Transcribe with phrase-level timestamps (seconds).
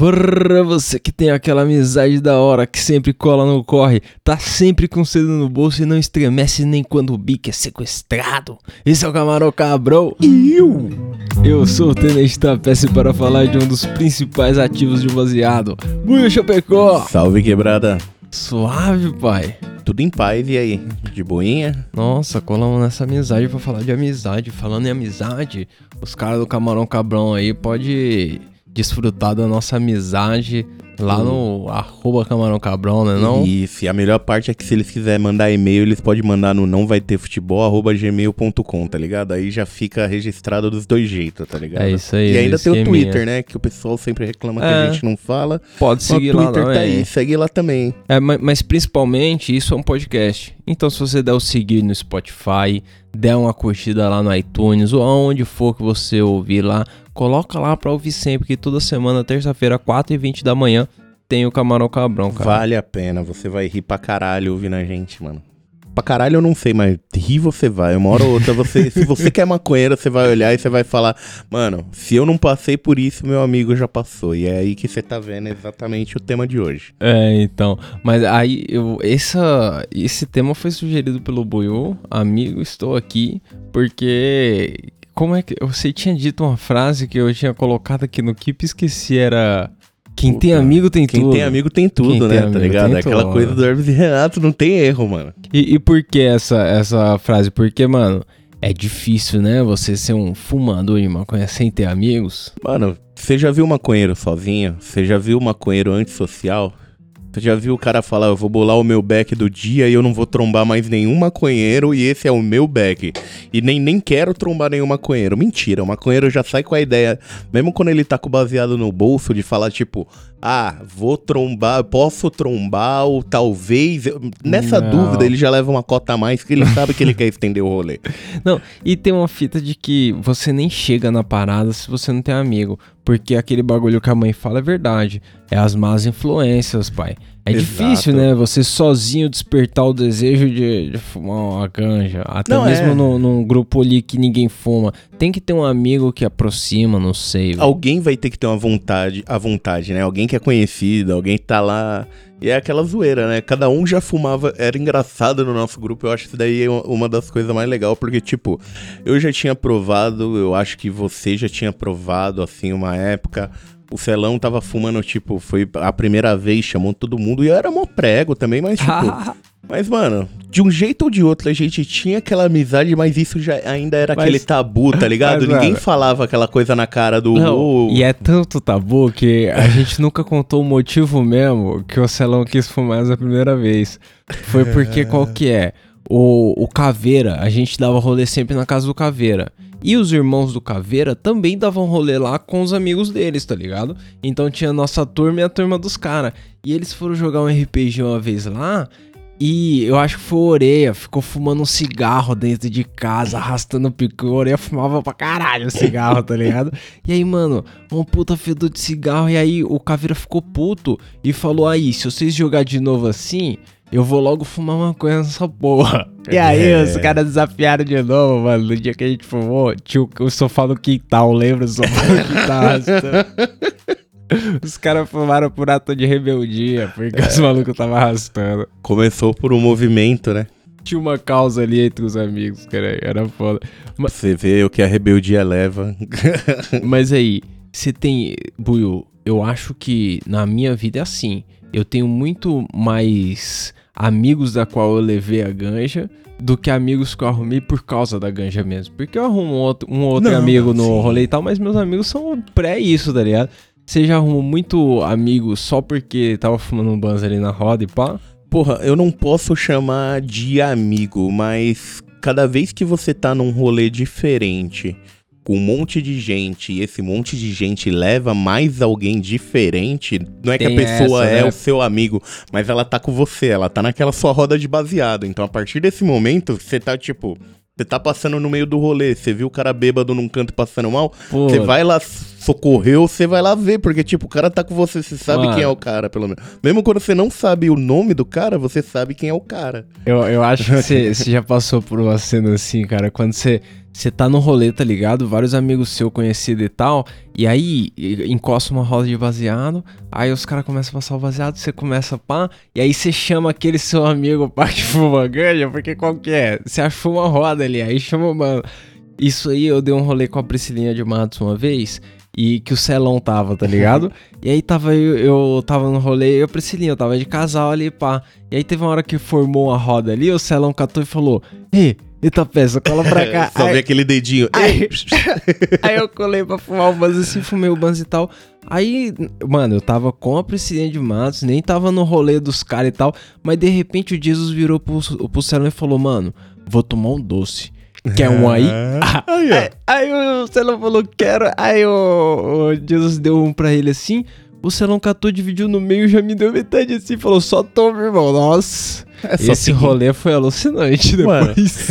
[0.00, 4.88] Pra você que tem aquela amizade da hora que sempre cola no corre, tá sempre
[4.88, 8.58] com cedo no bolso e não estremece nem quando o bico é sequestrado.
[8.84, 10.16] Esse é o Camarão Cabrão.
[10.20, 10.88] E eu,
[11.44, 16.30] eu sou o Tenente Tapece para falar de um dos principais ativos de baseado, Buio
[16.30, 17.00] Chapecó.
[17.08, 17.98] Salve quebrada.
[18.30, 19.56] Suave, pai.
[19.84, 20.80] Tudo em paz e aí?
[21.12, 21.86] De boinha?
[21.92, 24.50] Nossa, colamos nessa amizade pra falar de amizade.
[24.50, 25.66] Falando em amizade,
[26.00, 30.66] os caras do Camarão Cabrão aí pode desfrutar da nossa amizade
[31.00, 33.44] lá no arroba Camarão Cabrão, né não?
[33.44, 36.54] Isso, e a melhor parte é que se eles quiserem mandar e-mail, eles podem mandar
[36.54, 39.32] no não vai ter futebol, arroba gmail.com, tá ligado?
[39.32, 41.82] Aí já fica registrado dos dois jeitos, tá ligado?
[41.82, 42.32] É isso aí.
[42.32, 43.04] E ainda tem o esqueminha.
[43.04, 43.42] Twitter, né?
[43.42, 44.74] Que o pessoal sempre reclama que É.
[44.88, 45.60] a gente não fala.
[45.78, 46.78] Pode Mas seguir o lá tá também.
[46.78, 47.94] aí, segue lá também.
[48.08, 50.54] É, ma- mas, principalmente isso é um podcast.
[50.66, 52.82] Então se você der o seguir no Spotify,
[53.16, 57.76] der uma curtida lá no iTunes ou aonde for que você ouvir lá, coloca lá
[57.76, 60.86] pra ouvir sempre, que toda semana, terça-feira, 4h20 da manhã,
[61.30, 62.44] tem o Camarão Cabrão, cara.
[62.44, 65.40] Vale a pena, você vai rir pra caralho ouvindo a gente, mano.
[65.94, 67.94] Pra caralho eu não sei, mas rir você vai.
[67.94, 70.82] Uma hora ou outra, você, se você quer maconheiro, você vai olhar e você vai
[70.82, 71.16] falar,
[71.48, 74.34] mano, se eu não passei por isso, meu amigo já passou.
[74.34, 76.94] E é aí que você tá vendo exatamente o tema de hoje.
[76.98, 77.78] É, então.
[78.02, 81.96] Mas aí, eu, essa, esse tema foi sugerido pelo Buiu.
[82.10, 83.40] Amigo, estou aqui
[83.72, 84.74] porque.
[85.14, 85.54] Como é que.
[85.60, 89.70] Você tinha dito uma frase que eu tinha colocado aqui no Keep, esqueci, era.
[90.20, 91.32] Quem tem amigo tem Quem tudo.
[91.32, 92.28] tem amigo tem tudo, Quem né?
[92.28, 92.86] tem tá amigo ligado?
[92.88, 93.32] tem É aquela tudo.
[93.32, 95.32] coisa do Hermes e Renato, não tem erro, mano.
[95.52, 97.50] E, e por que essa, essa frase?
[97.50, 98.22] Porque, mano,
[98.60, 99.62] é difícil, né?
[99.62, 102.52] Você ser um fumador de maconha sem ter amigos.
[102.62, 104.76] Mano, você já viu maconheiro sozinho?
[104.78, 106.72] Você já viu maconheiro antissocial?
[107.32, 109.92] Você já viu o cara falar, eu vou bolar o meu back do dia e
[109.92, 113.12] eu não vou trombar mais nenhum maconheiro e esse é o meu back.
[113.52, 115.36] E nem, nem quero trombar nenhum maconheiro.
[115.36, 117.20] Mentira, o maconheiro já sai com a ideia,
[117.52, 120.08] mesmo quando ele tá com o baseado no bolso, de falar tipo,
[120.42, 124.06] ah, vou trombar, posso trombar ou talvez...
[124.06, 124.90] eu-" Nessa Não.
[124.90, 127.62] dúvida ele já leva uma cota a mais que ele sabe que ele quer estender
[127.62, 128.00] o rolê.
[128.44, 132.22] Não, e tem uma fita de que você nem chega na parada se você não
[132.22, 132.76] tem amigo.
[133.04, 135.20] Porque aquele bagulho que a mãe fala é verdade.
[135.50, 137.16] É as más influências, pai.
[137.44, 137.64] É Exato.
[137.66, 138.34] difícil, né?
[138.34, 142.22] Você sozinho despertar o desejo de, de fumar uma ganja.
[142.26, 142.94] Até Não, mesmo é.
[142.94, 144.92] no- num grupo ali que ninguém fuma.
[145.18, 147.52] Tem que ter um amigo que aproxima, não sei.
[147.52, 147.62] velho.
[147.62, 150.02] Alguém vai ter que ter uma vontade, a vontade, né?
[150.02, 152.06] Alguém que é conhecido, alguém que tá lá.
[152.40, 153.40] E é aquela zoeira, né?
[153.40, 156.06] Cada um já fumava, era engraçado no nosso grupo.
[156.06, 158.58] Eu acho isso daí uma- uma das coisas mais legais, porque, tipo,
[159.04, 163.50] eu já tinha provado, eu acho que você já tinha provado, assim, uma época.
[163.92, 167.70] O Celão tava fumando, tipo, foi a primeira vez, chamou todo mundo, e eu era
[167.70, 168.90] mó prego também, mas, tipo.
[169.70, 173.38] Mas, mano, de um jeito ou de outro, a gente tinha aquela amizade, mas isso
[173.38, 175.46] já ainda era Mas- aquele tabu, tá ligado?
[175.46, 177.34] Ninguém falava aquela coisa na cara do.
[177.34, 182.00] Não, "Ô, e é tanto tabu que a gente nunca contou o motivo mesmo que
[182.00, 184.00] o Celão quis fumar essa primeira vez.
[184.44, 185.72] Foi porque qual que é?
[186.12, 189.52] O, o Caveira, a gente dava rolê sempre na casa do Caveira.
[189.82, 193.96] E os irmãos do Caveira também davam rolê lá com os amigos deles, tá ligado?
[194.22, 196.32] Então tinha a nossa turma e a turma dos caras.
[196.64, 198.86] E eles foram jogar um RPG uma vez lá.
[199.42, 203.90] E eu acho que foi Oreia, ficou fumando um cigarro dentro de casa, arrastando o
[203.90, 204.26] pico.
[204.26, 206.70] O Oreia fumava pra caralho o cigarro, tá ligado?
[207.08, 209.30] E aí, mano, um puta fedor de cigarro.
[209.30, 213.56] E aí o Caveira ficou puto e falou: Aí, se vocês jogar de novo assim,
[213.90, 216.06] eu vou logo fumar maconha nessa porra.
[216.30, 216.82] E aí, É.
[216.82, 218.64] os caras desafiaram de novo, mano.
[218.66, 221.64] No dia que a gente fumou, tinha o, sofá no quintal, lembra?
[221.64, 223.96] O sofá no quintal.
[224.62, 228.68] Os caras fumaram por ato de rebeldia, porque os malucos estavam arrastando.
[228.82, 230.46] Começou por um movimento, né?
[230.82, 232.98] Tinha uma causa ali entre os amigos, cara.
[233.02, 233.60] Era foda.
[233.96, 235.94] Mas, Você vê o que a rebeldia leva.
[236.82, 237.42] mas aí,
[237.72, 238.34] você tem.
[238.58, 241.44] Buiu, eu acho que na minha vida é assim.
[241.72, 246.10] Eu tenho muito mais amigos da qual eu levei a ganja
[246.40, 248.94] do que amigos que eu arrumei por causa da ganja mesmo.
[248.96, 251.00] Porque eu arrumo um outro, um outro Não, amigo no sim.
[251.02, 253.50] rolê e tal, mas meus amigos são pré isso, tá ligado?
[253.90, 257.88] Você já arrumou muito amigo só porque tava fumando um banzo ali na roda e
[257.88, 258.20] pá?
[258.48, 263.90] Porra, eu não posso chamar de amigo, mas cada vez que você tá num rolê
[263.90, 264.96] diferente,
[265.42, 270.52] com um monte de gente, e esse monte de gente leva mais alguém diferente, não
[270.52, 271.48] é que Tem a pessoa essa, é né?
[271.48, 272.22] o seu amigo,
[272.52, 275.26] mas ela tá com você, ela tá naquela sua roda de baseado.
[275.26, 277.36] Então a partir desse momento, você tá tipo.
[277.80, 280.90] Você tá passando no meio do rolê, você viu o cara bêbado num canto passando
[280.90, 281.48] mal, Pô.
[281.48, 284.74] você vai lá socorrer ou você vai lá ver, porque, tipo, o cara tá com
[284.74, 285.54] você, você sabe Mano.
[285.54, 286.44] quem é o cara, pelo menos.
[286.62, 289.86] Mesmo quando você não sabe o nome do cara, você sabe quem é o cara.
[290.04, 293.62] Eu, eu acho que você você já passou por uma cena assim, cara, quando você.
[293.92, 295.26] Você tá no rolê, tá ligado?
[295.28, 297.04] Vários amigos seus conhecidos e tal.
[297.36, 297.92] E aí
[298.28, 299.84] encosta uma roda de baseado.
[300.10, 302.48] Aí os caras começam a passar o baseado, você começa a pá.
[302.74, 306.60] E aí você chama aquele seu amigo pá que fuma ganja, porque qual que é?
[306.64, 308.62] Você achou uma roda ali, aí chama o mano.
[309.18, 312.00] Isso aí eu dei um rolê com a Priscilinha de Matos uma vez.
[312.36, 314.10] E que o Celão tava, tá ligado?
[314.40, 317.24] e aí tava eu, eu tava no rolê, eu e a Priscilinha, eu tava de
[317.24, 318.22] casal ali, pá.
[318.50, 321.42] E aí teve uma hora que formou a roda ali, o Celão catou e falou:
[321.72, 323.50] Ei, eita peça, cola pra cá.
[323.56, 324.48] Só aí, vê aquele dedinho.
[324.52, 324.88] aí-
[325.82, 328.30] aí eu colei pra fumar o banzo assim, fumei o banzo e tal.
[328.66, 329.12] Aí,
[329.48, 332.92] mano, eu tava com a Priscilinha de Matos, nem tava no rolê dos caras e
[332.92, 333.14] tal.
[333.42, 336.32] Mas de repente o Jesus virou pro, pro Celão e falou: Mano,
[336.66, 337.72] vou tomar um doce.
[338.16, 338.64] Quer um aí?
[339.02, 339.52] Ah, aí.
[339.52, 341.50] Aí, aí o Celão falou, quero.
[341.56, 344.24] Aí o, o Jesus deu um pra ele assim.
[344.62, 347.16] O Celão catou, dividiu no meio, já me deu metade assim.
[347.16, 348.32] Falou, só toma, irmão.
[348.32, 349.04] Nossa.
[349.22, 349.78] É só Esse seguir.
[349.78, 351.88] rolê foi alucinante depois.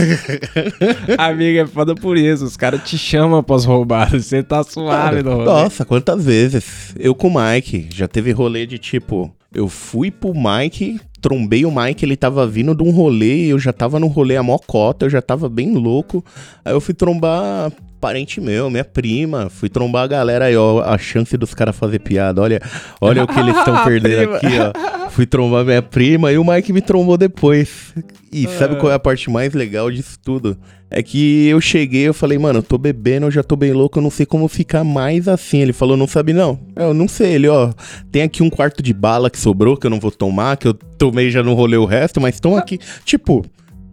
[1.18, 2.46] Amiga, é foda por isso.
[2.46, 4.26] Os caras te chamam pras roubadas.
[4.28, 5.46] Você tá suave no rolê.
[5.46, 6.94] Nossa, quantas vezes?
[6.98, 11.72] Eu com o Mike, já teve rolê de tipo, eu fui pro Mike, trombei o
[11.72, 15.10] Mike, ele tava vindo de um rolê, eu já tava no rolê a mocota, eu
[15.10, 16.24] já tava bem louco.
[16.64, 20.98] Aí eu fui trombar parente meu, minha prima, fui trombar a galera aí, ó, a
[20.98, 22.42] chance dos caras fazer piada.
[22.42, 22.62] Olha,
[23.02, 25.10] olha o que eles estão perdendo aqui, ó.
[25.10, 27.94] Fui trombar minha prima e o Mike me trombou depois.
[28.32, 30.58] E sabe qual é a parte mais legal disso tudo?
[30.92, 34.00] É que eu cheguei, eu falei, mano, eu tô bebendo, eu já tô bem louco,
[34.00, 35.60] eu não sei como ficar mais assim.
[35.60, 36.60] Ele falou, não sabe não.
[36.76, 37.72] Eu não sei, ele, ó,
[38.12, 40.74] tem aqui um quarto de bala que sobrou, que eu não vou tomar, que eu
[40.74, 42.80] tomei já no rolê o resto, mas toma aqui.
[43.06, 43.46] Tipo,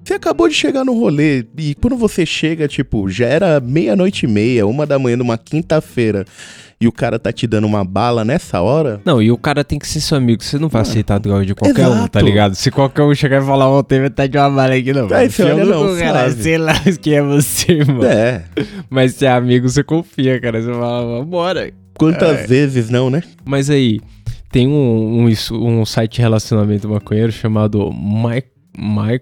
[0.07, 4.29] você acabou de chegar no rolê e quando você chega, tipo, já era meia-noite e
[4.29, 6.25] meia, uma da manhã numa quinta-feira,
[6.81, 9.79] e o cara tá te dando uma bala nessa hora, Não, e o cara tem
[9.79, 10.45] que ser seu amigo.
[10.45, 12.09] Você não vai aceitar droga de qualquer um, Exato.
[12.11, 12.55] tá ligado?
[12.55, 15.09] Se qualquer um chegar e falar, ó, tem metade de uma bala aqui, não.
[15.13, 16.31] Aí você olha, não, cu, cara.
[16.31, 18.05] Sei lá quem é você, irmão.
[18.05, 18.45] é.
[18.91, 20.61] Mas se é amigo, você confia, cara.
[20.63, 21.73] Você fala, vambora.
[21.95, 23.23] Quantas vezes não, né?
[23.45, 24.01] Mas aí,
[24.53, 28.43] tem um, um, um site de relacionamento maconheiro chamado My,
[28.79, 29.19] My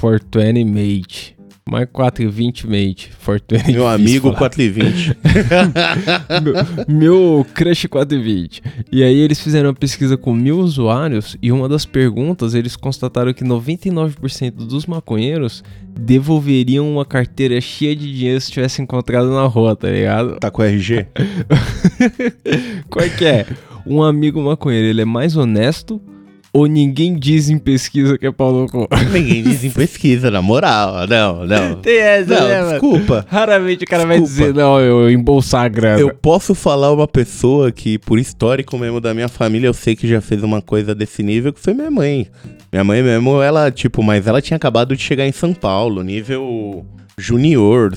[0.00, 1.34] 420 Mate.
[1.66, 3.10] My 420 Mate.
[3.24, 4.38] 420 Meu amigo falar.
[4.38, 5.16] 4 e 20.
[6.44, 6.54] meu,
[6.86, 8.62] meu crush 420.
[8.92, 13.32] E aí eles fizeram uma pesquisa com mil usuários e uma das perguntas eles constataram
[13.32, 15.64] que 99% dos maconheiros
[15.98, 20.36] devolveriam uma carteira cheia de dinheiro se tivesse encontrado na rua, tá ligado?
[20.38, 21.06] Tá com RG?
[22.90, 23.46] Qual é que é?
[23.86, 26.00] Um amigo maconheiro, ele é mais honesto
[26.54, 28.88] ou ninguém diz em pesquisa que é pau no cu?
[29.12, 31.06] Ninguém diz em pesquisa, na moral.
[31.08, 31.74] Não, não.
[31.82, 32.70] Tem essa, né, Não, mano?
[32.70, 33.26] desculpa.
[33.28, 34.40] Raramente o cara vai Desculpa.
[34.52, 36.00] dizer, não, eu embolsar a grana.
[36.00, 40.06] Eu posso falar uma pessoa que, por histórico mesmo da minha família, eu sei que
[40.06, 42.28] já fez uma coisa desse nível, que foi minha mãe.
[42.72, 46.86] Minha mãe mesmo, ela, tipo, mas ela tinha acabado de chegar em São Paulo, nível
[47.18, 47.92] junior,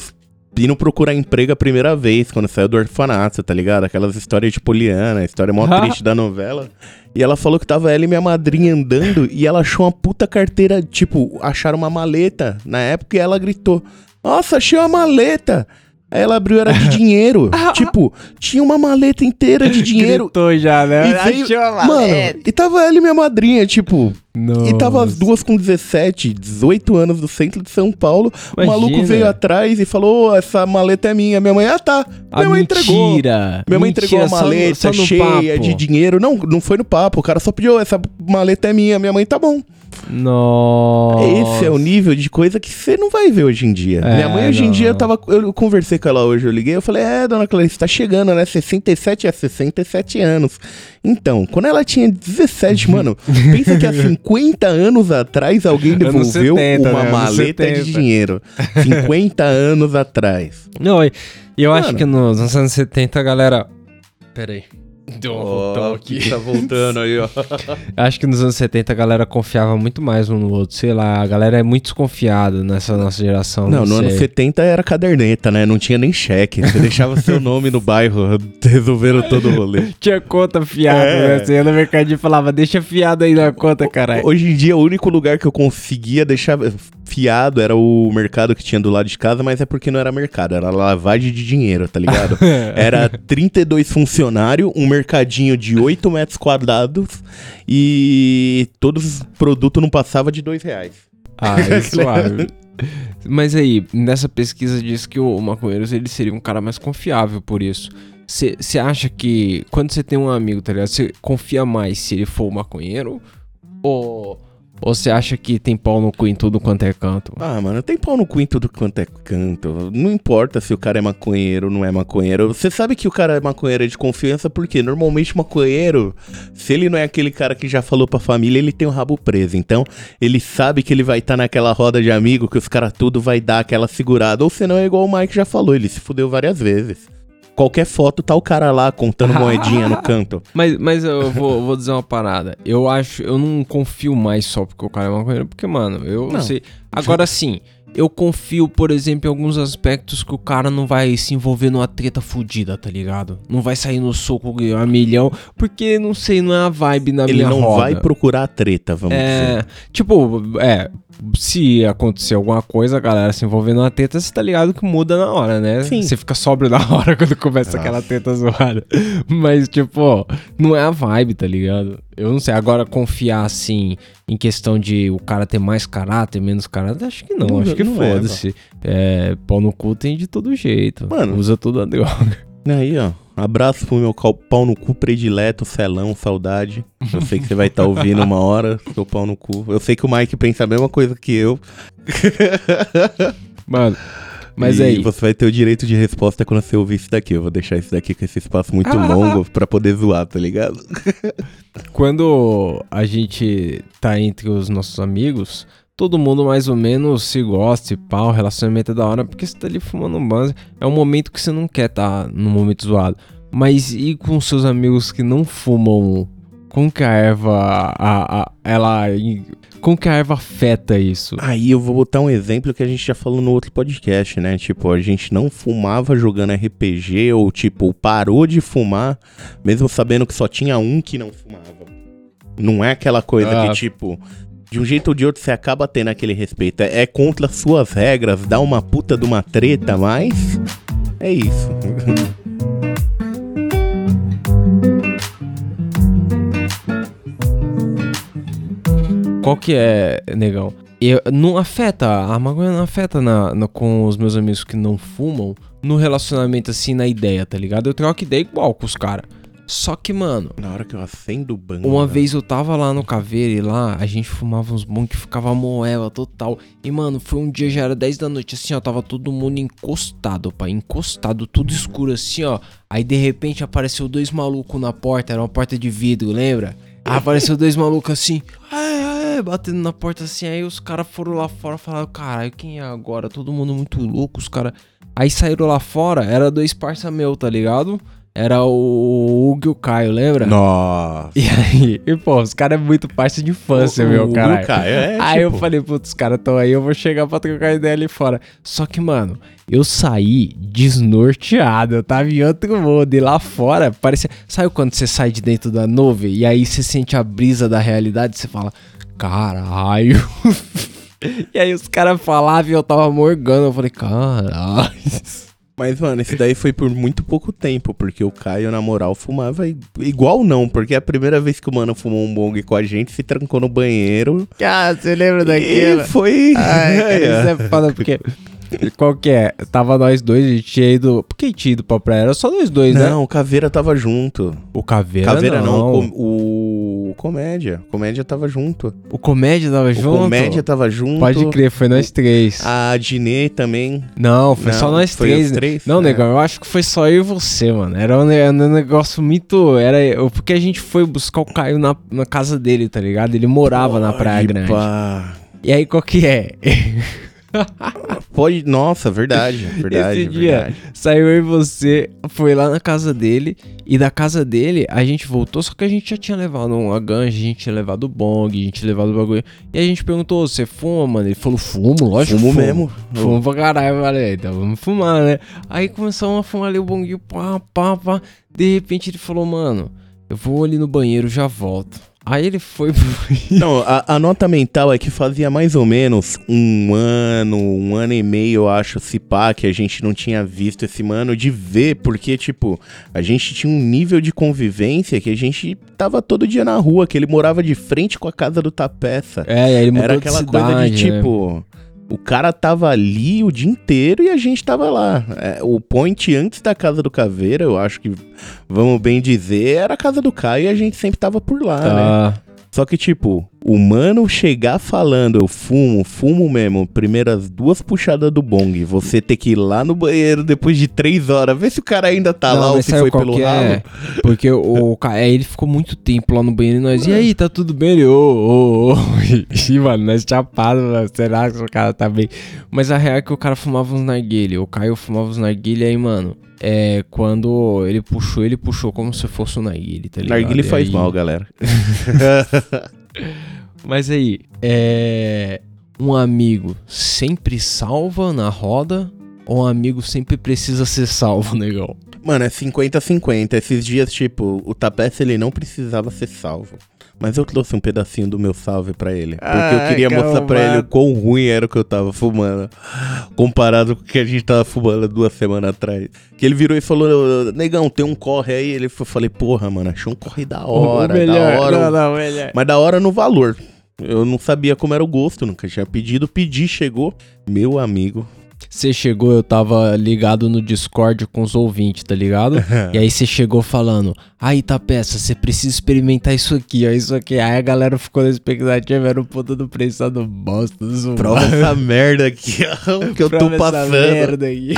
[0.58, 3.84] indo procurar emprego a primeira vez, quando saiu do orfanato, tá ligado?
[3.84, 6.68] Aquelas histórias de Poliana, história mó triste da novela.
[7.18, 10.28] E ela falou que tava ela e minha madrinha andando e ela achou uma puta
[10.28, 13.84] carteira, tipo, acharam uma maleta na época e ela gritou:
[14.24, 15.68] Nossa, achei uma maleta!
[16.10, 17.52] Aí ela abriu, era de dinheiro.
[17.74, 20.26] tipo, tinha uma maleta inteira de dinheiro.
[20.26, 21.10] Gritou já, né?
[21.10, 22.40] E veio- Achou uma Mano, maleta.
[22.46, 24.14] e tava ela e minha madrinha, tipo.
[24.68, 25.20] E tava as Nossa.
[25.20, 28.32] duas com 17, 18 anos do centro de São Paulo.
[28.56, 29.08] O maluco Imagina.
[29.08, 31.40] veio atrás e falou: "Ô, essa maleta é minha.
[31.40, 32.06] Minha mãe, ah tá.
[32.32, 33.10] Ah, Minha mãe entregou.
[33.10, 33.64] mentira.
[33.68, 35.60] Minha mãe Mentira, entregou a só no- maleta só no cheia papo.
[35.60, 36.20] de dinheiro.
[36.20, 37.20] Não, não foi no papo.
[37.20, 39.00] O cara só pediu, essa maleta é minha.
[39.00, 39.60] Minha mãe, tá bom.
[40.10, 41.24] Nossa.
[41.28, 44.02] Esse é o nível de coisa que você não vai ver hoje em dia.
[44.04, 44.72] É, Minha mãe hoje em não.
[44.72, 45.20] dia eu tava.
[45.28, 48.46] Eu conversei com ela hoje, eu liguei, eu falei, é, dona Clarice, tá chegando, né?
[48.46, 50.60] 67 a 67 anos.
[51.04, 53.18] Então, quando ela tinha 17, mano,
[53.52, 57.12] pensa que há 50 anos atrás alguém devolveu 70, uma né?
[57.12, 57.84] Maleta de 70.
[58.00, 58.42] dinheiro.
[58.84, 60.70] 50 anos atrás.
[60.80, 61.12] Não, e
[61.58, 61.98] eu acho Mano.
[61.98, 63.68] que nos nos anos 70 a galera.
[64.34, 64.64] Pera aí.
[65.20, 66.30] Deu uma voltão aqui.
[66.30, 67.30] Tá voltando aí, ó.
[67.96, 70.76] Acho que nos anos 70 a galera confiava muito mais um no outro.
[70.76, 73.70] Sei lá, a galera é muito desconfiada nessa nossa geração.
[73.70, 74.08] Não, no sei.
[74.10, 75.66] ano 70 era caderneta, né?
[75.66, 76.62] Não tinha nem cheque.
[76.62, 79.88] Você deixava seu nome no bairro, resolveram todo o rolê.
[80.00, 81.38] Tinha conta fiada, É.
[81.40, 81.46] né?
[81.46, 84.26] Você ia no mercadinho e falava, deixa fiado aí na conta, caralho.
[84.26, 86.58] Hoje em dia, o único lugar que eu conseguia deixar
[87.18, 90.12] fiado era o mercado que tinha do lado de casa, mas é porque não era
[90.12, 92.38] mercado, era lavagem de dinheiro, tá ligado?
[92.76, 97.24] Era 32 funcionários, um mercadinho de 8 metros quadrados
[97.68, 100.94] e todos os produtos não passavam de 2 reais.
[101.36, 102.48] Ah, é suave.
[103.26, 107.64] Mas aí, nessa pesquisa diz que o maconheiro ele seria um cara mais confiável por
[107.64, 107.90] isso.
[108.28, 110.88] Você acha que quando você tem um amigo, tá ligado?
[110.88, 113.20] Você confia mais se ele for maconheiro?
[113.82, 114.40] Ou
[114.82, 117.34] ou você acha que tem pau no cu em tudo quanto é canto?
[117.40, 119.92] Ah, mano, tem pau no cu em tudo quanto é canto.
[119.94, 122.48] Não importa se o cara é maconheiro ou não é maconheiro.
[122.50, 126.16] Você sabe que o cara é maconheiro de confiança porque normalmente maconheiro,
[126.54, 129.18] se ele não é aquele cara que já falou pra família, ele tem o rabo
[129.18, 129.58] preso.
[129.58, 129.84] Então,
[130.22, 133.20] ele sabe que ele vai estar tá naquela roda de amigo que os caras tudo
[133.20, 134.44] vai dar aquela segurada.
[134.44, 137.17] Ou senão é igual o Mike já falou, ele se fudeu várias vezes
[137.58, 140.42] qualquer foto tá o cara lá contando moedinha no canto.
[140.54, 142.56] Mas, mas eu vou, vou dizer uma parada.
[142.64, 146.32] Eu acho, eu não confio mais só porque o cara é maconheiro, porque, mano, eu
[146.32, 146.62] não sei.
[146.92, 147.60] Agora sim,
[147.98, 151.88] eu confio, por exemplo, em alguns aspectos que o cara não vai se envolver numa
[151.88, 153.40] treta fodida, tá ligado?
[153.50, 157.24] Não vai sair no soco a milhão, porque, não sei, não é a vibe na
[157.24, 157.82] Ele minha não roda.
[157.82, 159.66] vai procurar treta, vamos É, dizer.
[159.92, 160.90] tipo, é,
[161.36, 165.18] se acontecer alguma coisa, a galera se envolver numa treta, você tá ligado que muda
[165.18, 165.84] na hora, né?
[165.84, 166.02] Sim.
[166.04, 167.80] Você fica sóbrio na hora quando começa Nossa.
[167.80, 168.86] aquela treta zoada.
[169.28, 170.26] Mas, tipo,
[170.58, 172.00] não é a vibe, tá ligado?
[172.18, 172.54] Eu não sei.
[172.54, 173.96] Agora, confiar, assim,
[174.28, 177.46] em questão de o cara ter mais caráter, menos caráter, acho que não.
[177.48, 178.56] Não- acho que não foda-se.
[178.84, 181.08] É, pau no cu tem de todo jeito.
[181.10, 181.36] Mano.
[181.38, 182.38] Usa tudo a droga.
[182.68, 183.12] Aí, ó.
[183.36, 186.84] Abraço pro meu pau no cu predileto, Celão, saudade.
[187.14, 189.64] Eu sei que você vai estar ouvindo uma hora, seu pau no cu.
[189.68, 191.60] Eu sei que o Mike pensa a mesma coisa que eu.
[193.68, 193.96] Mano,
[194.58, 195.02] mas e aí.
[195.02, 197.34] você vai ter o direito de resposta quando você ouvir isso daqui.
[197.36, 200.80] Eu vou deixar isso daqui com esse espaço muito longo pra poder zoar, tá ligado?
[201.94, 207.94] Quando a gente tá entre os nossos amigos, todo mundo mais ou menos se gosta
[207.94, 210.86] e pau, o relacionamento é da hora, porque você tá ali fumando um base, é
[210.86, 213.18] um momento que você não quer tá no momento zoado.
[213.52, 216.28] Mas e com seus amigos que não fumam?
[216.70, 217.58] Como que a erva,
[217.98, 219.06] a, a- ela,
[219.82, 221.36] como que a erva afeta isso?
[221.40, 224.58] Aí eu vou botar um exemplo que a gente já falou no outro podcast, né?
[224.58, 229.18] Tipo, a gente não fumava jogando RPG, ou tipo, parou de fumar,
[229.64, 231.68] mesmo sabendo que só tinha um que não fumava.
[232.60, 233.68] Não é aquela coisa Ah.
[233.68, 234.20] que, tipo,
[234.72, 236.82] de um jeito ou de outro você acaba tendo aquele respeito.
[236.82, 240.60] É, é contra suas regras, dá uma puta de uma treta, mas.
[241.20, 241.70] É isso.
[249.48, 250.74] Qual que é, negão?
[251.00, 254.98] Eu, não afeta, a maconha não afeta na, na- com os meus amigos que não
[254.98, 257.88] fumam no relacionamento, assim, na ideia, tá ligado?
[257.88, 259.24] Eu troco ideia igual com os caras.
[259.66, 261.86] Só que, mano, Na hora que eu acendo o banho.
[261.88, 265.16] uma vez eu tava lá no Caveira e lá a gente fumava uns bons que
[265.18, 266.58] ficava moela total.
[266.84, 269.60] E, mano, foi um dia, já era 10 da noite, assim, ó, tava todo mundo
[269.60, 272.60] encostado, pai, encostado, tudo escuro assim, ó.
[272.90, 276.76] Aí de repente apareceu dois malucos na porta, era uma porta de vidro, lembra?
[277.06, 281.34] Aí apareceu dois malucos assim, é, é, batendo na porta assim, aí os caras foram
[281.34, 283.30] lá fora e falaram, caralho, quem é agora?
[283.30, 284.74] Todo mundo muito louco, os caras.
[285.16, 288.00] Aí saíram lá fora, era dois parça meu, tá ligado?
[288.36, 290.46] Era o Hugo e o Caio, lembra?
[290.46, 291.32] Nossa.
[291.36, 294.64] E aí, e, pô, os caras é muito parça de infância, O- meu, o cara.
[294.64, 297.40] Caio é, aí eu tipo- falei, putz, os caras tão aí, eu vou chegar pra
[297.40, 298.40] trocar ideia ali fora.
[298.62, 303.12] Só que, mano, eu saí desnorteado, eu tava em outro mundo.
[303.14, 304.30] E lá fora, parecia.
[304.48, 307.80] Sabe quando você sai de dentro da nuvem e aí você sente a brisa da
[307.80, 308.72] realidade e você fala,
[309.18, 310.18] caralho.
[311.54, 313.66] e aí os caras falavam e eu tava morgando.
[313.66, 314.92] Eu falei, caralho.
[315.80, 319.68] Mas, mano, esse daí foi por muito pouco tempo, porque o Caio, na moral, fumava
[320.00, 322.82] igual não, porque é a primeira vez que o mano fumou um bong com a
[322.82, 324.50] gente, se trancou no banheiro.
[324.60, 326.56] Ah, você lembra E foi.
[326.58, 327.16] Ai, cara,
[327.54, 328.20] isso é foda porque.
[328.96, 329.54] Qual que é?
[329.72, 331.24] Tava nós dois, a gente tinha ido.
[331.28, 332.22] Por que tinha ido pra praia?
[332.22, 333.10] Era só nós dois, né?
[333.10, 334.56] Não, o Caveira tava junto.
[334.74, 335.32] O Caveira.
[335.34, 336.10] Caveira não, não.
[336.14, 337.82] o, o Comédia.
[337.92, 338.94] Comédia tava junto.
[339.12, 340.18] O Comédia tava O junto.
[340.18, 341.20] Comédia tava junto.
[341.20, 342.62] Pode crer, foi nós três.
[342.66, 344.04] A Dinê também.
[344.18, 345.46] Não, foi Não, só nós foi três.
[345.48, 345.58] os né?
[345.58, 345.86] três?
[345.86, 346.04] Não, É.
[346.04, 347.96] negão, eu acho que foi só eu e você, mano.
[347.98, 349.78] Era um, era um negócio muito.
[349.78, 349.98] Era
[350.32, 353.36] porque a gente foi buscar o Caio na, na casa dele, tá ligado?
[353.36, 354.72] Ele morava na Praia Pode Grande.
[354.72, 355.34] pá.
[355.64, 356.52] E aí, qual que é?
[358.34, 358.64] Pode.
[358.66, 359.66] Nossa, verdade.
[359.66, 360.76] Verdade, Esse dia verdade.
[360.94, 365.28] saiu eu e você, foi lá na casa dele, e da casa dele a gente
[365.28, 368.08] voltou, só que a gente já tinha levado uma ganja, a gente tinha levado o
[368.10, 369.44] bong, a gente tinha levado o bagulho.
[369.74, 371.28] E a gente perguntou, você fuma, mano?
[371.28, 372.92] Ele falou, fumo, lógico Fumo que mesmo.
[373.14, 375.40] Fumo pra caralho, falei, então vamos fumar, né?
[375.70, 378.22] Aí começamos a fumar ali o bonguinho, pá, pá, pá.
[378.56, 379.92] De repente ele falou, mano,
[380.30, 382.00] eu vou ali no banheiro, já volto.
[382.30, 382.92] Aí ele foi.
[383.50, 388.12] Não, a, a, nota mental é que fazia mais ou menos um ano, um ano
[388.12, 391.50] e meio, eu acho, se pá, que a gente não tinha visto esse mano de
[391.50, 392.78] ver, porque, tipo,
[393.14, 397.08] a gente tinha um nível de convivência que a gente tava todo dia na rua,
[397.08, 399.46] que ele morava de frente com a casa do Tapeça.
[399.48, 401.18] É, ele mudou Era aquela de cidade, coisa de né?
[401.18, 401.66] tipo.
[402.10, 405.26] O cara tava ali o dia inteiro e a gente tava lá.
[405.38, 408.12] É, o point antes da casa do Caveira, eu acho que,
[408.68, 411.80] vamos bem dizer, era a casa do Caio e a gente sempre tava por lá,
[411.80, 412.34] né?
[412.78, 418.40] Só que, tipo, o mano chegar falando, eu fumo, fumo mesmo, primeiras duas puxadas do
[418.40, 421.84] bong, você ter que ir lá no banheiro depois de três horas, ver se o
[421.84, 423.66] cara ainda tá Não, lá ou se foi pelo que ralo.
[423.66, 423.84] é?
[424.22, 427.12] Porque o, o cara, é, ele ficou muito tempo lá no banheiro e nós, e
[427.12, 427.94] aí, tá tudo bem?
[427.94, 428.96] Ele, ô, ô, ô.
[429.72, 430.84] E, mano, nós chapados,
[431.16, 432.30] será que o cara tá bem?
[432.70, 435.88] Mas a real é que o cara fumava uns narguilha, o Caio fumava uns narguilha
[435.88, 440.40] aí, mano, é, quando ele puxou, ele puxou como se fosse um narguilha, tá ligado?
[440.42, 441.48] Narguile faz aí- mal, galera.
[443.86, 445.62] Mas aí, é.
[446.00, 449.12] Um amigo sempre salva na roda
[449.48, 451.96] ou um amigo sempre precisa ser salvo, negão?
[452.24, 453.54] Mano, é 50-50.
[453.54, 456.78] Esses dias, tipo, o Tapete ele não precisava ser salvo.
[457.20, 459.38] Mas eu trouxe um pedacinho do meu salve pra ele.
[459.38, 460.74] Porque eu queria mostrar pra calma.
[460.74, 462.70] ele o quão ruim era o que eu tava fumando.
[463.36, 466.08] Comparado com o que a gente tava fumando duas semanas atrás.
[466.38, 468.70] Que ele virou e falou: Negão, tem um corre aí.
[468.70, 471.14] Ele foi, falei: Porra, mano, achei um corre da hora.
[471.14, 471.80] o melhor, da hora.
[471.80, 472.52] não, não, melhor.
[472.54, 473.58] Mas da hora no valor.
[474.00, 476.28] Eu não sabia como era o gosto, nunca tinha pedido.
[476.28, 477.16] Pedi, chegou.
[477.50, 478.28] Meu amigo.
[478.70, 482.58] Você chegou, eu tava ligado no Discord com os ouvintes, tá ligado?
[482.94, 487.16] e aí você chegou falando, aí tá peça, você precisa experimentar isso aqui, ó, isso
[487.16, 487.40] aqui.
[487.40, 491.16] Aí a galera ficou na expectativa, era o ponto do preço tá do bosta, do.
[491.16, 493.92] Prova essa merda aqui, ó, que eu tô passando.
[493.92, 494.74] merda aí.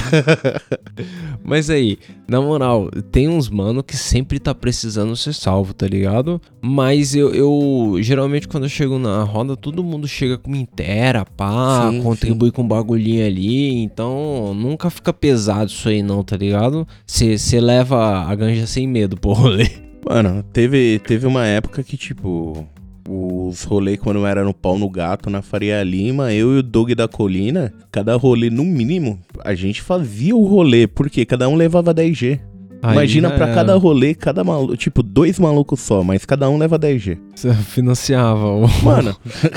[1.44, 6.40] Mas aí, na moral, tem uns mano que sempre tá precisando ser salvo, tá ligado?
[6.62, 11.90] Mas eu, eu geralmente quando eu chego na roda, todo mundo chega com inteira, pá,
[11.90, 16.88] Sim, contribui com um bagulhinho ali, então nunca fica pesado isso aí não, tá ligado?
[17.06, 19.70] Você leva a ganja sem medo pro rolê.
[20.08, 22.66] Mano, teve, teve uma época que, tipo,
[23.08, 26.92] os rolês quando era no pau no gato, na Faria Lima, eu e o Doug
[26.92, 31.94] da Colina, cada rolê, no mínimo, a gente fazia o rolê, porque cada um levava
[31.94, 32.40] 10G.
[32.82, 33.54] Aí Imagina era.
[33.54, 37.18] cada rolê, cada maluco, tipo, dois malucos só, mas cada um leva 10G.
[37.36, 38.68] Você financiava o...
[38.84, 39.16] Mano,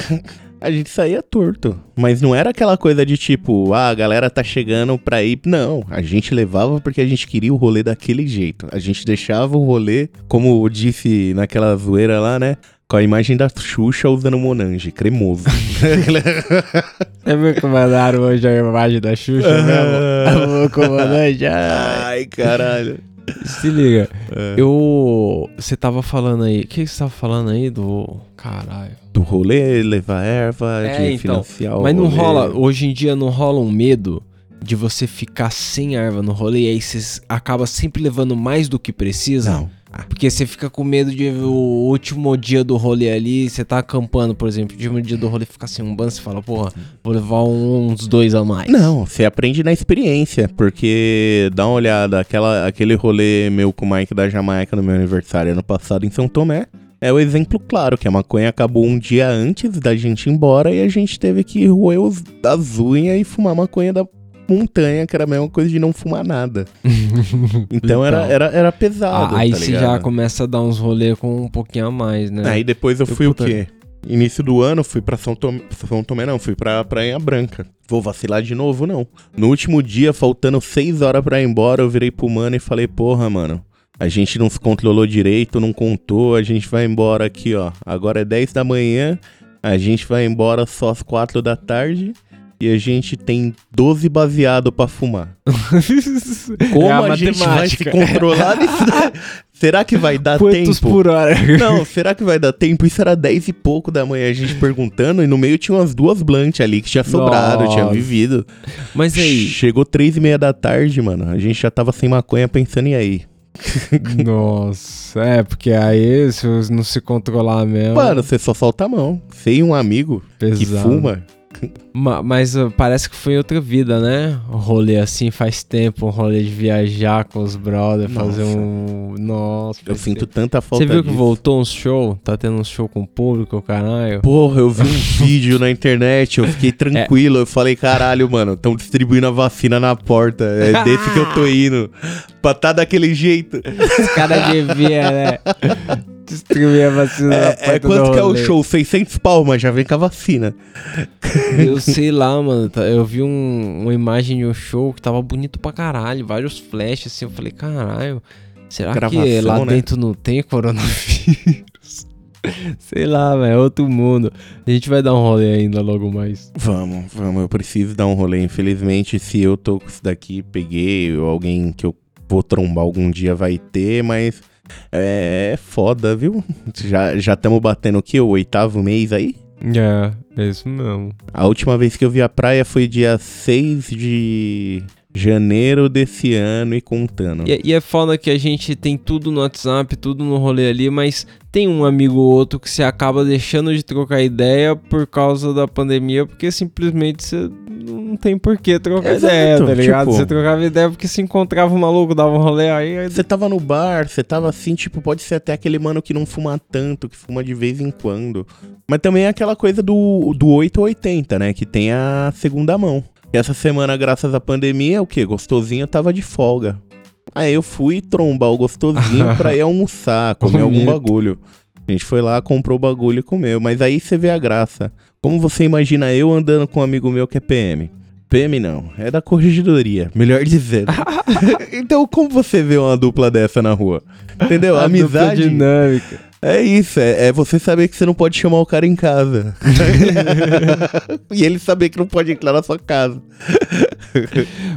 [0.63, 1.79] a gente saía torto.
[1.97, 5.41] Mas não era aquela coisa de tipo, ah, a galera tá chegando pra ir.
[5.45, 8.69] Não, a gente levava porque a gente queria o rolê daquele jeito.
[8.71, 12.57] A gente deixava o rolê, como eu disse naquela zoeira lá, né?
[12.89, 15.45] Com a imagem da Xuxa usando Monange, cremoso.
[17.25, 20.65] Viu que mandaram hoje a imagem da Xuxa mesmo?
[20.67, 22.99] O comandante, ah, Ai, caralho.
[23.45, 24.55] Se liga, É.
[24.57, 25.49] eu.
[25.57, 26.61] Você tava falando aí.
[26.63, 28.21] O que você tava falando aí do.
[28.37, 28.93] Caralho.
[29.13, 32.17] Do rolê, levar erva, É, de então, financiar o Mas não rolê.
[32.17, 32.57] rola.
[32.57, 34.23] Hoje em dia não rola um medo
[34.63, 38.79] de você ficar sem erva no rolê e aí você acaba sempre levando mais do
[38.79, 39.51] que precisa.
[39.53, 39.71] Não.
[40.09, 44.35] Porque você fica com medo de o último dia do rolê ali, você tá acampando,
[44.35, 47.13] por exemplo, o último dia do rolê fica sem um ban, você fala, porra, vou
[47.13, 48.71] levar uns dois a mais.
[48.71, 53.91] Não, você aprende na experiência, porque dá uma olhada, aquela, aquele rolê meu com o
[53.91, 56.67] Mike da Jamaica no meu aniversário ano passado em São Tomé,
[57.01, 60.71] é o exemplo claro, que a maconha acabou um dia antes da gente ir embora
[60.71, 64.07] e a gente teve que roer os, as unhas e fumar maconha da
[64.49, 66.65] montanha, que era a mesma coisa de não fumar nada.
[67.71, 68.31] Então, Era, Então.
[68.31, 71.49] era, era pesado, Ah, aí tá você já começa a dar uns rolê com um
[71.49, 72.49] pouquinho a mais, né?
[72.49, 73.67] Aí depois eu Eu, fui puta- o quê?
[74.07, 77.65] Início do ano, fui pra São Tomé, São Tomé não, fui pra Praia Branca.
[77.89, 79.07] Vou vacilar de novo, não.
[79.37, 82.89] No último dia, faltando seis horas pra ir embora, eu virei pro mano e falei,
[82.89, 83.65] porra, mano,
[84.01, 87.71] a gente não se controlou direito, não contou, a gente vai embora aqui, ó.
[87.87, 89.17] Agora é 10 da manhã,
[89.63, 92.13] a gente vai embora só às 4 da tarde
[92.63, 95.37] e a gente tem 12 baseado pra fumar.
[96.73, 97.91] Como É a a, gente vai se matemática.
[97.91, 98.75] controlar nisso?
[99.53, 100.93] Será que vai dar Quantos tempo?
[100.93, 101.35] por hora?
[101.59, 102.85] Não, será que vai dar tempo?
[102.87, 105.95] Isso era 10 e pouco da manhã, a gente perguntando, e no meio tinha umas
[105.95, 107.95] duas blantes ali que tinha sobrado, tinha Nossa.
[107.95, 108.47] vivido.
[108.95, 111.29] Mas aí, Chegou três e meia da tarde, mano.
[111.31, 113.23] A gente já tava sem maconha pensando e aí.
[114.25, 118.89] nossa, é, porque aí se você não se controlar mesmo, Mano, você só solta a
[118.89, 119.21] mão.
[119.31, 120.89] Sem um amigo que pesado.
[120.89, 121.23] fuma.
[121.95, 124.39] Ma- mas uh, parece que foi outra vida, né?
[124.51, 129.15] O rolê assim faz tempo, um rolê de viajar com os brothers, fazer um.
[129.19, 131.19] Nossa, Eu sinto tanta falta Você viu que disso.
[131.19, 132.19] voltou uns show?
[132.25, 134.21] Tá tendo um show com o público, caralho?
[134.23, 134.85] Porra, eu vi um
[135.27, 137.39] vídeo na internet, eu fiquei tranquilo.
[137.39, 140.45] Eu falei, caralho, mano, estão distribuindo a vacina na porta.
[140.45, 141.91] É desse que eu tô indo.
[142.41, 143.59] Pra tá daquele jeito.
[143.59, 145.39] Os caras deviam, né?
[146.33, 148.63] Distribuir a vacina na É, é do quanto que é o show?
[148.65, 150.55] 600 pau, mas já vem com a vacina.
[151.59, 152.69] Eu sei lá, mano.
[152.71, 156.27] tá- Eu vi um- uma imagem de um show que tava bonito pra caralho.
[156.27, 157.25] Vários flashes assim.
[157.25, 158.23] Eu falei, caralho.
[158.69, 159.75] Será que Gravação, lá né?
[159.75, 162.07] dentro não tem coronavírus?
[162.79, 163.53] sei lá, velho.
[163.53, 164.33] É outro mundo.
[164.67, 166.51] A gente vai dar um rolê ainda logo mais.
[166.57, 167.43] Vamos, vamos.
[167.43, 168.43] Eu preciso dar um rolê.
[168.43, 171.95] Infelizmente, se eu tô com isso daqui, peguei, ou alguém que eu
[172.29, 174.41] vou trombar algum dia vai ter, mas
[174.91, 176.45] é, é foda, viu?
[177.17, 178.21] Já estamos batendo o quê?
[178.21, 179.37] O oitavo mês aí?
[179.77, 181.13] É, é isso mesmo.
[181.33, 184.83] A última vez que eu vi a praia foi dia 6 de
[185.15, 187.45] janeiro desse ano e contando.
[187.49, 190.89] E, e é foda que a gente tem tudo no WhatsApp, tudo no rolê ali,
[190.91, 195.53] mas tem um amigo ou outro que você acaba deixando de trocar ideia por causa
[195.53, 200.07] da pandemia, porque simplesmente você não tem por que trocar Exato, ideia, tá ligado?
[200.07, 202.97] tipo- Você trocava ideia porque se encontrava um maluco, dava um rolê aí.
[202.99, 206.15] aí Você tava no bar, você tava assim, tipo, pode ser até aquele mano que
[206.15, 208.47] não fuma tanto, que fuma de vez em quando.
[208.89, 211.53] Mas também é aquela coisa do, do 8 ou 80, né?
[211.53, 213.05] Que tem a segunda mão.
[213.33, 215.25] E essa semana, graças à pandemia, o quê?
[215.25, 216.79] Gostosinho tava de folga.
[217.35, 221.39] Aí eu fui trombar o gostosinho pra ir almoçar, comer algum bagulho.
[221.89, 223.59] A gente foi lá, comprou o bagulho e comeu.
[223.59, 224.93] Mas aí você vê a graça.
[225.23, 227.91] Como você imagina eu andando com um amigo meu que é PM?
[228.29, 230.93] PM não, é da corregedoria, melhor dizendo.
[231.73, 234.03] então como você vê uma dupla dessa na rua?
[234.43, 234.77] Entendeu?
[234.77, 236.32] a Amizade dinâmica.
[236.45, 239.55] É isso, é, é você saber que você não pode chamar o cara em casa.
[241.31, 243.23] e ele saber que não pode entrar na sua casa.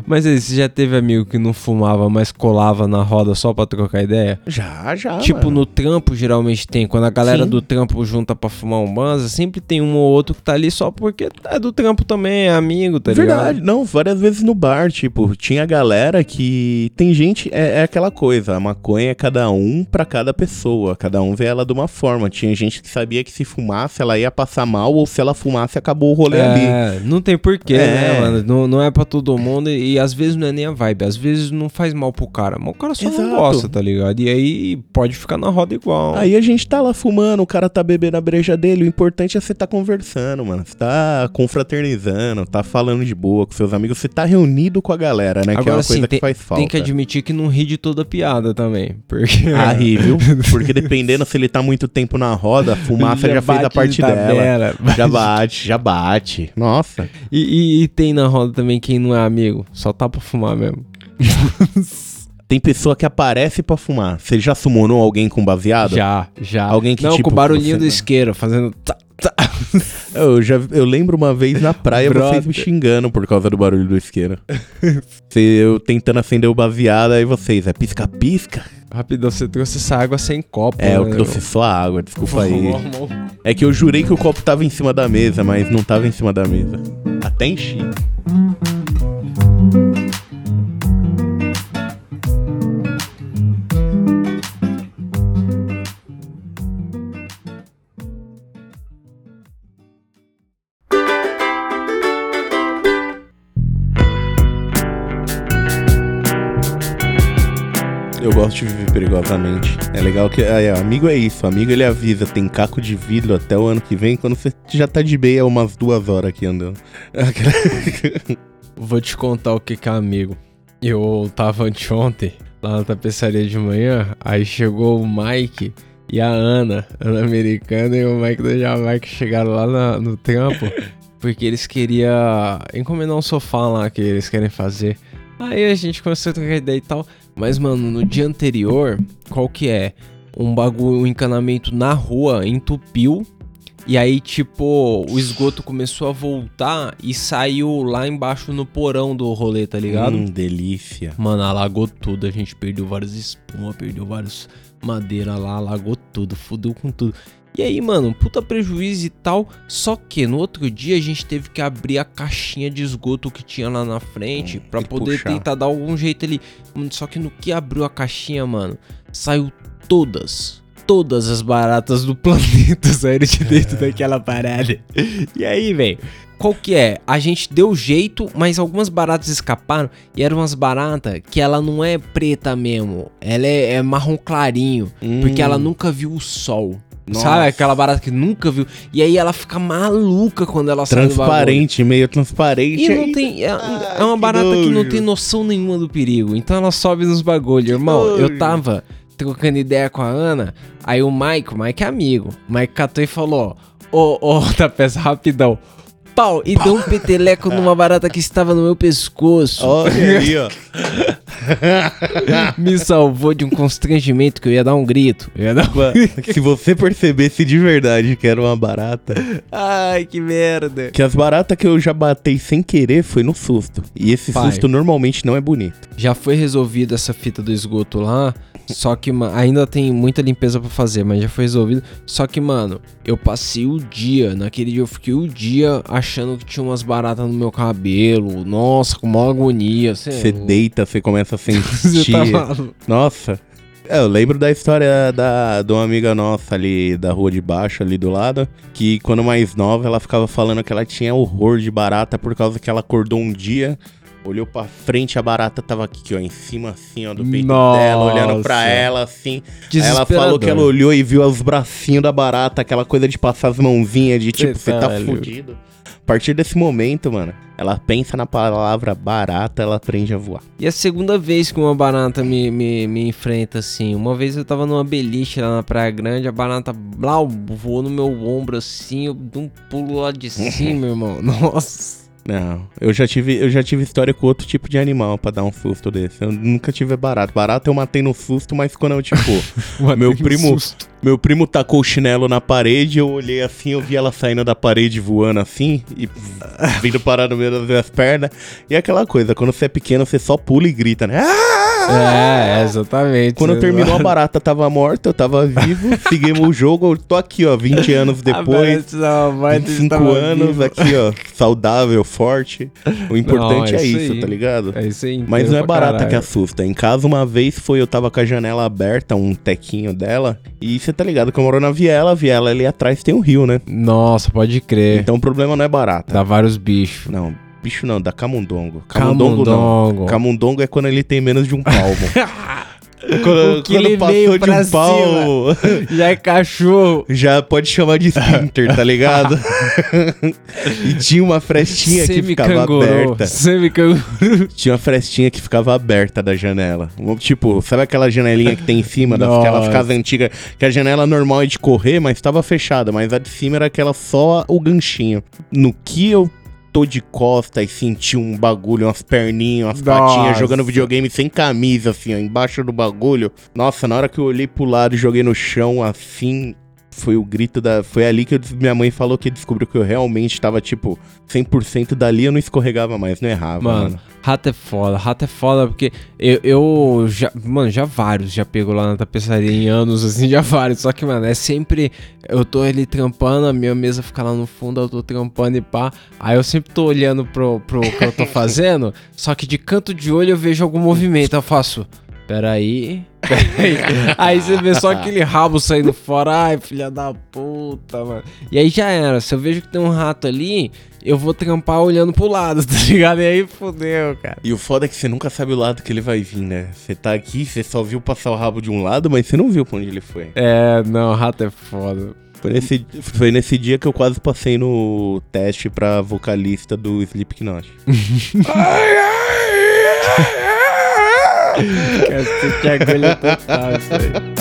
[0.06, 3.65] Mas aí, você já teve amigo que não fumava, mas colava na roda só pra
[3.65, 4.39] trocar ideia?
[4.45, 5.17] Já, já.
[5.17, 5.62] tipo, mano.
[5.62, 6.86] no trampo geralmente tem.
[6.86, 7.49] Quando a galera Sim.
[7.49, 10.69] do trampo junta pra fumar um banza, sempre tem um ou outro que tá ali
[10.69, 13.65] só porque é do trampo também, é amigo, tá Verdade, ligado?
[13.65, 16.91] não, várias vezes no bar, tipo, tinha galera que.
[16.95, 21.21] Tem gente, é, é aquela coisa, a maconha é cada um pra cada pessoa, cada
[21.21, 22.30] um vê ela de uma forma.
[22.30, 25.78] Tinha gente que sabia que se fumasse ela ia passar mal, ou se ela fumasse
[25.78, 26.62] acabou o rolê ali.
[26.65, 27.78] É, não tem porquê, É.
[27.88, 28.44] né, mano?
[28.46, 31.06] Não, não é pra todo mundo e, e às vezes não é nem a vibe,
[31.06, 33.22] às vezes não faz mal pro cara, mas o cara só Exato.
[33.24, 34.20] não gosta, tá ligado?
[34.20, 36.15] E aí pode ficar na roda igual.
[36.15, 38.84] Aí a gente tá lá fumando, o cara tá bebendo a breja dele.
[38.84, 40.63] O importante é você tá conversando, mano.
[40.65, 43.98] Você tá confraternizando, tá falando de boa com seus amigos.
[43.98, 45.54] Você tá reunido com a galera, né?
[45.54, 46.62] que é Agora uma sim, coisa tem, que faz falta.
[46.62, 48.96] tem que admitir que não ri de toda piada também.
[49.08, 49.50] Porque.
[49.56, 50.18] Ah, ri, viu?
[50.52, 54.01] Porque dependendo se ele tá muito tempo na roda, fumaça já, fez a parte de
[54.01, 54.73] dela.
[54.97, 56.51] Já bate, já bate.
[56.55, 57.10] Nossa.
[57.31, 60.55] E, e- e tem na roda também quem não é amigo, só tá pra fumar
[60.55, 60.86] mesmo.
[62.47, 64.19] Tem pessoa que aparece pra fumar.
[64.19, 65.95] Você já sumonou alguém com baseado?
[65.95, 66.65] Já, já.
[66.65, 68.71] Alguém que, não, tipo, com o barulhinho do isqueiro, fazendo.
[68.86, 68.95] tá.
[70.15, 73.86] Eu, já, eu lembro uma vez na praia vocês me xingando por causa do barulho
[73.86, 74.38] do isqueiro.
[75.36, 78.63] Eu tentando acender o baseado, aí vocês, é pisca-pisca?
[78.94, 80.78] Rapidão, você trouxe essa água sem copo.
[80.80, 81.12] É, eu né?
[81.12, 82.72] trouxe só água, desculpa aí.
[83.44, 86.08] É que eu jurei que o copo tava em cima da mesa, mas não tava
[86.08, 86.80] em cima da mesa.
[87.22, 87.78] Até enchi.
[108.25, 109.77] Eu gosto de viver perigosamente.
[109.93, 110.41] É legal que.
[110.41, 111.45] é, amigo é isso.
[111.45, 112.25] Amigo ele avisa.
[112.25, 114.17] Tem caco de vidro até o ano que vem.
[114.17, 116.79] Quando você já tá de meia umas duas horas aqui andando.
[118.75, 120.35] Vou te contar o que que é amigo.
[120.81, 122.33] Eu tava anteontem
[122.63, 125.71] lá na tapeçaria de manhã, aí chegou o Mike
[126.11, 130.65] e a Ana, Ana Americana e o Mike da Jamaica chegaram lá na- no trampo
[131.21, 132.09] porque eles queriam
[132.73, 134.97] encomendar um sofá lá que eles querem fazer.
[135.39, 137.05] Aí a gente começou a trocar ideia e tal,
[137.36, 139.93] mas mano, no dia anterior, qual que é?
[140.38, 143.26] Um bagulho, um encanamento na rua entupiu
[143.88, 149.32] e aí, tipo, o esgoto começou a voltar e saiu lá embaixo no porão do
[149.34, 150.17] rolê, tá ligado?
[150.17, 151.13] Hum, delícia.
[151.19, 152.26] Mano, alagou tudo.
[152.26, 154.50] A gente perdeu várias espumas, perdeu várias
[154.84, 157.13] madeira lá, alagou tudo, fudeu com tudo.
[157.58, 159.48] E aí, mano, puta prejuízo e tal.
[159.68, 163.44] Só que no outro dia a gente teve que abrir a caixinha de esgoto que
[163.44, 165.30] tinha lá na frente pra e poder puxar.
[165.30, 166.41] tentar dar algum jeito ali.
[166.91, 168.78] Só que no que abriu a caixinha, mano,
[169.12, 169.52] saiu
[169.88, 170.63] todas.
[170.86, 174.78] Todas as baratas do planeta saíram de dentro daquela parada.
[175.36, 175.98] E aí, velho?
[176.38, 176.98] Qual que é?
[177.08, 181.84] A gente deu jeito, mas algumas baratas escaparam e eram umas baratas que ela não
[181.84, 183.10] é preta mesmo.
[183.22, 184.91] Ela é, é marrom clarinho,
[185.22, 186.80] porque ela nunca viu o sol.
[187.08, 187.22] Nossa.
[187.22, 187.48] Sabe?
[187.48, 188.65] Aquela barata que nunca viu.
[188.91, 191.28] E aí ela fica maluca quando ela sai do bagulho.
[191.28, 192.84] Transparente, meio transparente.
[192.84, 193.44] E não tem.
[193.44, 194.89] É, é uma que barata que não nojo.
[194.89, 196.36] tem noção nenhuma do perigo.
[196.36, 197.74] Então ela sobe nos bagulho.
[197.74, 198.84] Irmão, eu tava
[199.15, 200.54] trocando ideia com a Ana.
[200.84, 202.30] Aí o Mike, o Mike é amigo.
[202.50, 203.56] O Mike catou e falou:
[203.91, 205.58] Ô, ô, tá peça rapidão.
[206.15, 209.67] Pau, e deu um peteleco numa barata que estava no meu pescoço.
[209.67, 210.49] Olha aí, ó.
[212.58, 215.30] Me salvou de um constrangimento que eu ia dar um grito.
[215.36, 216.32] Eu ia dar um...
[216.32, 219.13] Se você percebesse de verdade que era uma barata.
[219.51, 220.89] Ai, que merda.
[220.91, 223.84] Que as baratas que eu já batei sem querer foi no susto.
[223.93, 224.51] E esse Pai.
[224.51, 225.89] susto normalmente não é bonito.
[225.97, 228.34] Já foi resolvido essa fita do esgoto lá.
[228.67, 231.84] Só que ainda tem muita limpeza pra fazer, mas já foi resolvido.
[232.06, 234.36] Só que, mano, eu passei o dia.
[234.36, 238.43] Naquele dia eu fiquei o dia achando que tinha umas baratas no meu cabelo.
[238.43, 239.95] Nossa, com uma agonia.
[239.95, 240.47] Cê é Você louco.
[240.47, 241.54] deita, você começa a Você
[241.89, 242.32] sentir.
[242.32, 242.56] tá.
[242.88, 243.39] Nossa.
[243.88, 247.84] É, eu lembro da história da, de uma amiga nossa ali da rua de baixo,
[247.84, 251.69] ali do lado, que quando mais nova ela ficava falando que ela tinha horror de
[251.69, 253.78] barata por causa que ela acordou um dia,
[254.29, 257.79] olhou pra frente, a barata tava aqui, ó, em cima assim, ó, do peito Nossa.
[257.79, 259.41] dela, olhando pra ela assim.
[259.73, 263.49] Ela falou que ela olhou e viu os bracinhos da barata, aquela coisa de passar
[263.49, 265.57] as mãozinhas, de tipo, você tá fudido.
[265.85, 270.43] A partir desse momento, mano, ela pensa na palavra barata, ela aprende a voar.
[270.59, 273.95] E a segunda vez que uma barata me, me, me enfrenta assim.
[273.95, 277.89] Uma vez eu tava numa beliche lá na Praia Grande, a barata blau, voou no
[277.89, 281.19] meu ombro assim, eu dei um pulo lá de cima, irmão.
[281.23, 282.05] Nossa.
[282.27, 285.43] Não, eu já tive, eu já tive história com outro tipo de animal pra dar
[285.43, 286.23] um susto desse.
[286.23, 287.31] Eu nunca tive barato.
[287.31, 289.19] Barato eu matei no susto, mas quando eu, tipo,
[289.95, 290.89] meu primo, susto.
[291.03, 294.55] meu primo tacou o chinelo na parede, eu olhei assim, eu vi ela saindo da
[294.55, 296.09] parede voando assim e
[296.81, 298.31] vindo parar no meio das minhas pernas.
[298.67, 301.19] E aquela coisa, quando você é pequeno, você só pula e grita, né?
[301.19, 301.64] Ah!
[301.89, 303.36] É, exatamente.
[303.36, 307.45] Quando terminou a barata tava morta, eu tava vivo, seguimos o jogo, eu tô aqui,
[307.45, 308.93] ó, 20 anos depois.
[308.93, 312.71] Barata vai 25 anos aqui, ó, saudável, forte.
[313.10, 314.19] O importante Não, é é isso aí.
[314.19, 314.74] tá ligado?
[314.76, 315.24] É isso aí.
[315.28, 316.19] Mas não é barata que caralho.
[316.19, 316.65] assusta.
[316.65, 320.39] Em casa, uma vez foi, eu tava com a janela aberta, um tequinho dela.
[320.62, 323.19] E você tá ligado que eu moro na Viela, a Viela ali atrás tem um
[323.19, 323.62] rio, né?
[323.67, 325.00] Nossa, pode crer.
[325.00, 326.13] Então o problema não é barata.
[326.13, 327.12] Dá vários bichos.
[327.12, 327.34] Não,
[327.65, 328.84] bicho não, dá camundongo.
[328.88, 329.56] Camundongo, não.
[329.58, 330.06] Camundongo.
[330.06, 331.95] Camundongo é quando ele tem menos de um palmo.
[333.23, 335.47] quando O que ele veio pra palmo,
[335.91, 337.06] Já é cachorro.
[337.10, 339.39] já pode chamar de splinter, tá ligado?
[340.86, 343.25] e tinha uma frestinha que ficava aberta.
[343.28, 344.47] Semi-canguru.
[344.56, 346.89] Tinha uma frestinha que ficava aberta da janela.
[346.99, 350.30] Um- Tipo, sabe aquela janelinha que tem em cima daquelas casas antigas?
[350.60, 352.91] Que a janela normal é de correr, mas estava fechada.
[352.91, 355.23] Mas a de cima era aquela só o ganchinho.
[355.51, 356.30] No que eu
[356.75, 360.13] tô de costa e senti um bagulho, umas perninhas, umas Nossa.
[360.13, 363.31] patinhas, jogando videogame sem camisa, assim, ó, embaixo do bagulho.
[363.55, 366.53] Nossa, na hora que eu olhei pro lado e joguei no chão, assim...
[366.97, 367.84] Foi o grito da.
[367.84, 371.93] Foi ali que eu- minha mãe falou que descobriu que eu realmente tava, tipo, 100%
[371.95, 373.84] dali eu não escorregava mais, não errava, mano.
[373.84, 378.45] Mano, rato é foda, rato é foda porque eu, eu já, mano, já vários já
[378.45, 380.79] pego lá na tapeçaria em anos, assim, já vários.
[380.79, 381.91] Só que, mano, é sempre,
[382.29, 385.62] eu tô ali trampando, a minha mesa fica lá no fundo, eu tô trampando e
[385.62, 385.91] pá.
[386.19, 389.93] Aí eu sempre tô olhando pro, pro que eu tô fazendo, só que de canto
[389.93, 391.86] de olho eu vejo algum movimento, eu faço...
[392.27, 393.05] Peraí.
[394.17, 396.31] Aí você vê só aquele rabo saindo fora.
[396.31, 398.23] Ai, filha da puta, mano.
[398.51, 399.19] E aí já era.
[399.21, 400.71] Se eu vejo que tem um rato ali,
[401.03, 403.21] eu vou trampar olhando pro lado, tá ligado?
[403.21, 404.38] E aí fodeu, cara.
[404.43, 406.69] E o foda é que você nunca sabe o lado que ele vai vir, né?
[406.73, 409.49] Você tá aqui, você só viu passar o rabo de um lado, mas você não
[409.49, 410.31] viu pra onde ele foi.
[410.35, 412.15] É, não, rato é foda.
[412.41, 417.71] Foi nesse, foi nesse dia que eu quase passei no teste pra vocalista do Slipknot.
[421.56, 424.36] Cacete agulha total, isso aí.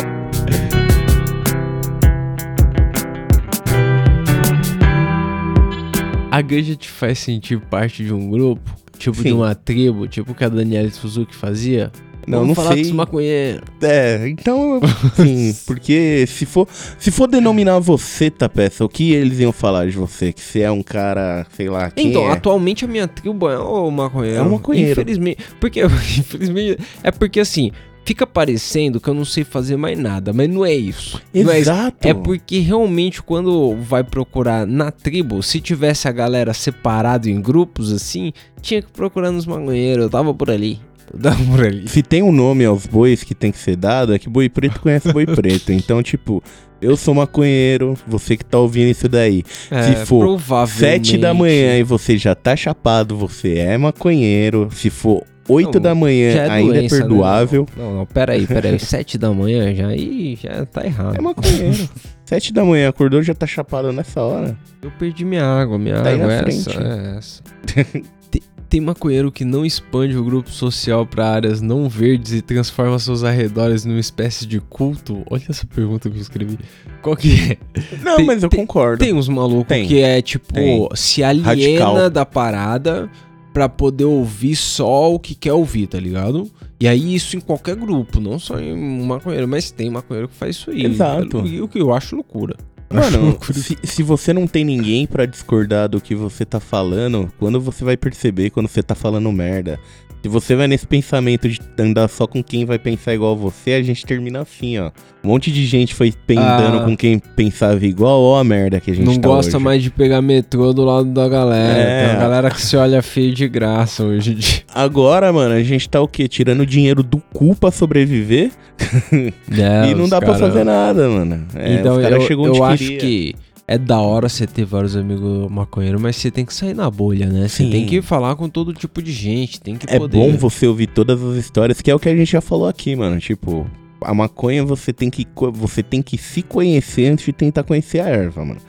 [6.30, 8.62] A ganja te faz sentir parte de um grupo?
[8.98, 9.34] Tipo de Sim.
[9.34, 10.08] uma tribo?
[10.08, 11.92] Tipo que a Daniela Suzuki fazia?
[12.26, 12.82] Não, Vamos não falar sei.
[12.82, 13.62] com os maconheiros.
[13.82, 14.80] É, então,
[15.16, 16.66] sim, porque se for,
[16.98, 20.32] se for denominar você, Tapeça, o que eles iam falar de você?
[20.32, 22.32] Que você é um cara, sei lá, quem Então, é?
[22.32, 24.38] atualmente a minha tribo é o maconheiro.
[24.38, 24.92] É um maconheiro.
[24.92, 25.38] Infelizmente.
[25.60, 25.80] Porque,
[26.18, 26.78] infelizmente.
[27.02, 27.70] É porque assim,
[28.04, 31.20] fica parecendo que eu não sei fazer mais nada, mas não é isso.
[31.34, 31.40] É.
[31.40, 32.06] Exato.
[32.06, 37.92] É porque realmente quando vai procurar na tribo, se tivesse a galera separado em grupos
[37.92, 40.04] assim, tinha que procurar nos maconheiros.
[40.04, 40.80] Eu tava por ali.
[41.50, 41.88] Por ali.
[41.88, 44.80] Se tem um nome aos bois que tem que ser dado, é que boi preto
[44.80, 45.72] conhece boi preto.
[45.72, 46.42] Então, tipo,
[46.80, 49.42] eu sou maconheiro, você que tá ouvindo isso daí.
[49.70, 51.08] É, for provavelmente.
[51.08, 54.68] Sete da manhã e você já tá chapado, você é maconheiro.
[54.72, 57.04] Se for oito Não, da manhã, é ainda doença, é né?
[57.04, 57.66] perdoável.
[57.76, 58.78] Não, não, não, peraí, peraí.
[58.80, 61.16] Sete da manhã já aí já tá errado.
[61.16, 61.88] É maconheiro.
[62.24, 64.56] Sete da manhã, acordou já tá chapado nessa hora.
[64.82, 66.70] Eu perdi minha água, minha Tá aí água na é frente.
[66.70, 67.42] essa, é essa.
[68.64, 72.98] Te- Tem maconheiro que não expande o grupo social para áreas não verdes e transforma
[72.98, 75.22] seus arredores numa espécie de culto?
[75.30, 76.58] Olha essa pergunta que eu escrevi.
[77.02, 77.58] Qual que é?
[78.02, 79.04] Não, Tem- mas eu tem- concordo.
[79.04, 79.86] Tem uns malucos Tem.
[79.86, 80.54] que é tipo,
[80.96, 82.10] se aliena Radical.
[82.10, 83.08] da parada
[83.52, 86.50] pra poder ouvir só o que quer ouvir, tá ligado?
[86.80, 90.56] E aí isso em qualquer grupo, não só em maconheiro, mas tem maconheiro que faz
[90.56, 90.84] isso aí.
[90.86, 91.38] Exato.
[91.38, 92.56] O que eu acho loucura.
[92.94, 97.60] Mano, se, se você não tem ninguém pra discordar do que você tá falando, quando
[97.60, 99.78] você vai perceber quando você tá falando merda?
[100.24, 103.82] Se você vai nesse pensamento de andar só com quem vai pensar igual você, a
[103.82, 104.90] gente termina assim, ó.
[105.22, 106.82] Um monte de gente foi pendando Ah.
[106.86, 109.64] com quem pensava igual, ó a merda que a gente não tá gosta hoje.
[109.64, 111.78] mais de pegar metrô do lado da galera.
[111.78, 112.06] É.
[112.06, 114.62] Tem uma galera que se olha feio de graça hoje em dia.
[114.74, 116.26] Agora, mano, a gente tá o quê?
[116.26, 118.50] Tirando dinheiro do cu pra sobreviver
[119.52, 121.46] É, e não dá pra cara- fazer nada, mano.
[121.54, 122.98] É, então os cara eu, chegou eu onde acho queria.
[122.98, 123.34] que
[123.66, 127.26] é da hora você ter vários amigos maconheiros, mas você tem que sair na bolha,
[127.26, 127.48] né?
[127.48, 127.70] Você Sim.
[127.70, 130.16] tem que falar com todo tipo de gente, tem que É poder.
[130.18, 132.94] bom você ouvir todas as histórias, que é o que a gente já falou aqui,
[132.94, 133.18] mano.
[133.18, 133.66] Tipo,
[134.02, 138.08] a maconha você tem que você tem que se conhecer antes de tentar conhecer a
[138.08, 138.60] erva, mano.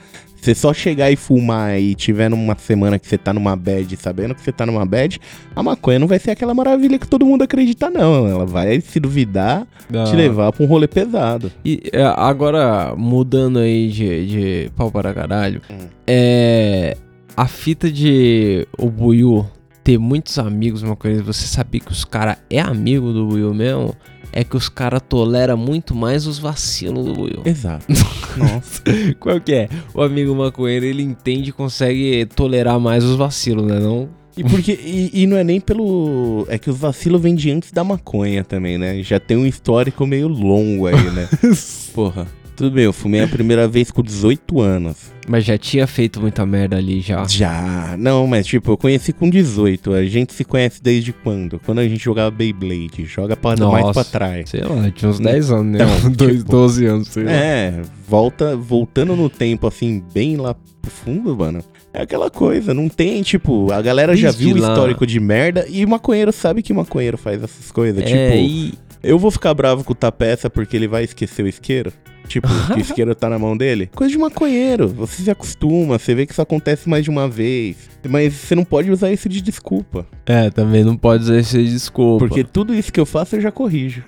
[0.45, 4.35] Você só chegar e fumar e tiver numa semana que você tá numa bad, sabendo
[4.35, 5.19] que você tá numa bad,
[5.55, 8.27] a maconha não vai ser aquela maravilha que todo mundo acredita, não.
[8.27, 11.51] Ela vai, se duvidar, Da- te levar pra um rolê pesado.
[11.65, 15.87] E é, agora, mudando aí de, de pau para caralho, Hum.
[16.05, 16.95] é.
[17.35, 19.45] A fita de o Buiu
[19.83, 23.95] ter muitos amigos, uma coisa, você saber que os cara é amigo do Buiu mesmo,
[24.31, 27.41] é que os cara tolera muito mais os vacilos do Buiu.
[27.45, 27.85] Exato.
[28.37, 28.83] Nossa.
[29.19, 29.69] Qual que é?
[29.93, 33.79] O amigo maconheiro, ele entende e consegue tolerar mais os vacilos, né?
[33.79, 34.09] Não.
[34.37, 36.45] E porque e, e não é nem pelo.
[36.49, 39.01] É que os vacilos vêm de antes da maconha também, né?
[39.01, 41.29] Já tem um histórico meio longo aí, né?
[41.93, 42.27] Porra.
[42.55, 45.11] Tudo bem, eu fumei a primeira vez com 18 anos.
[45.27, 47.23] Mas já tinha feito muita merda ali já.
[47.27, 47.95] Já.
[47.97, 49.93] Não, mas tipo, eu conheci com 18.
[49.93, 51.59] A gente se conhece desde quando?
[51.59, 53.05] Quando a gente jogava Beyblade.
[53.05, 53.93] Joga pra, mais Nossa.
[53.93, 54.49] pra trás.
[54.49, 55.85] Sei lá, tinha uns 10 anos, né?
[55.85, 57.31] Então, Dois, tipo, 12 anos, sei lá.
[57.31, 61.63] É, volta, voltando no tempo, assim, bem lá pro fundo, mano.
[61.91, 65.65] É aquela coisa, não tem, tipo, a galera já Desde viu o histórico de merda
[65.69, 68.03] e maconheiro sabe que maconheiro faz essas coisas.
[68.03, 71.47] É, tipo, e eu vou ficar bravo com o tapeça porque ele vai esquecer o
[71.47, 71.93] isqueiro?
[72.27, 73.89] Tipo, que o isqueiro tá na mão dele?
[73.95, 74.87] Coisa de maconheiro.
[74.89, 77.89] Você se acostuma, você vê que isso acontece mais de uma vez.
[78.07, 80.05] Mas você não pode usar isso de desculpa.
[80.25, 82.27] É, também não pode usar isso de desculpa.
[82.27, 84.03] Porque tudo isso que eu faço eu já corrijo.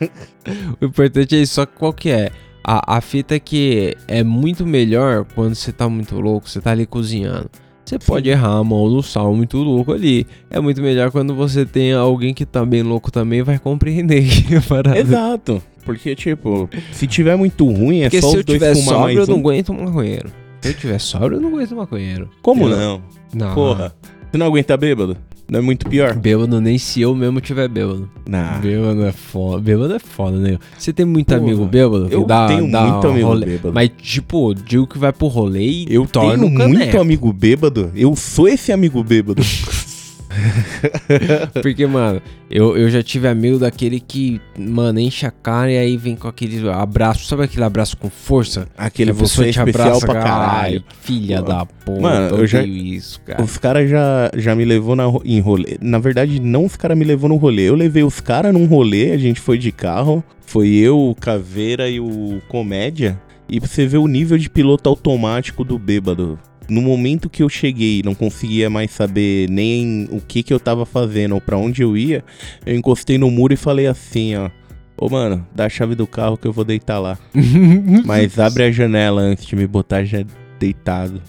[0.80, 2.30] o importante é isso, só que qual que é?
[2.62, 6.72] A, a fita é que é muito melhor quando você tá muito louco, você tá
[6.72, 7.50] ali cozinhando.
[7.86, 10.26] Você pode errar a mão no sal muito louco ali.
[10.50, 14.22] É muito melhor quando você tem alguém que tá bem louco também e vai compreender
[14.44, 14.98] que a parada.
[14.98, 15.62] Exato.
[15.84, 18.94] Porque, tipo, se tiver muito ruim, é Porque só se os eu dois tiver fumar
[18.96, 19.38] sóbrio, eu mais não um.
[19.38, 20.28] aguento maconheiro.
[20.60, 22.28] Se eu tiver sóbrio, eu não aguento maconheiro.
[22.42, 23.02] Como Eu- não?
[23.32, 23.54] Não.
[23.54, 23.94] Porra.
[24.32, 25.16] Você não aguenta bêbado?
[25.48, 26.14] Não é muito pior?
[26.16, 28.10] Bêbado nem se eu mesmo tiver bêbado.
[28.28, 28.60] Não.
[28.60, 29.62] Bêbado é foda.
[29.62, 30.58] Bêbado é foda, né?
[30.76, 32.08] Você tem muito Porra, amigo bêbado?
[32.10, 33.72] Eu dá, tenho dá muito amigo rolê- bêbado.
[33.72, 37.00] Mas, tipo, digo que vai pro rolê e Eu tenho muito caneco.
[37.00, 37.92] amigo bêbado.
[37.94, 39.40] Eu sou esse amigo bêbado.
[41.62, 42.20] Porque, mano,
[42.50, 46.28] eu, eu já tive amigo daquele que, mano, enche a cara e aí vem com
[46.28, 47.26] aquele abraço.
[47.26, 48.68] Sabe aquele abraço com força?
[48.76, 50.84] Aquele você é te especial abraça, pra caralho.
[51.00, 51.48] Filha Pô.
[51.48, 52.00] da porra.
[52.00, 53.42] Mano, eu já- isso, cara.
[53.42, 55.76] Os caras já, já me levou na, em rolê.
[55.80, 57.68] Na verdade, não os caras me levou no rolê.
[57.68, 60.22] Eu levei os caras num rolê, a gente foi de carro.
[60.44, 63.20] Foi eu, o Caveira e o Comédia.
[63.48, 66.38] E pra você ver o nível de piloto automático do bêbado.
[66.68, 70.84] No momento que eu cheguei, não conseguia mais saber nem o que que eu tava
[70.84, 72.24] fazendo ou pra onde eu ia,
[72.64, 74.50] eu encostei no muro e falei assim, ó.
[74.98, 77.18] Ô, mano, dá a chave do carro que eu vou deitar lá.
[78.04, 80.24] Mas abre a janela antes de me botar já
[80.58, 81.20] deitado.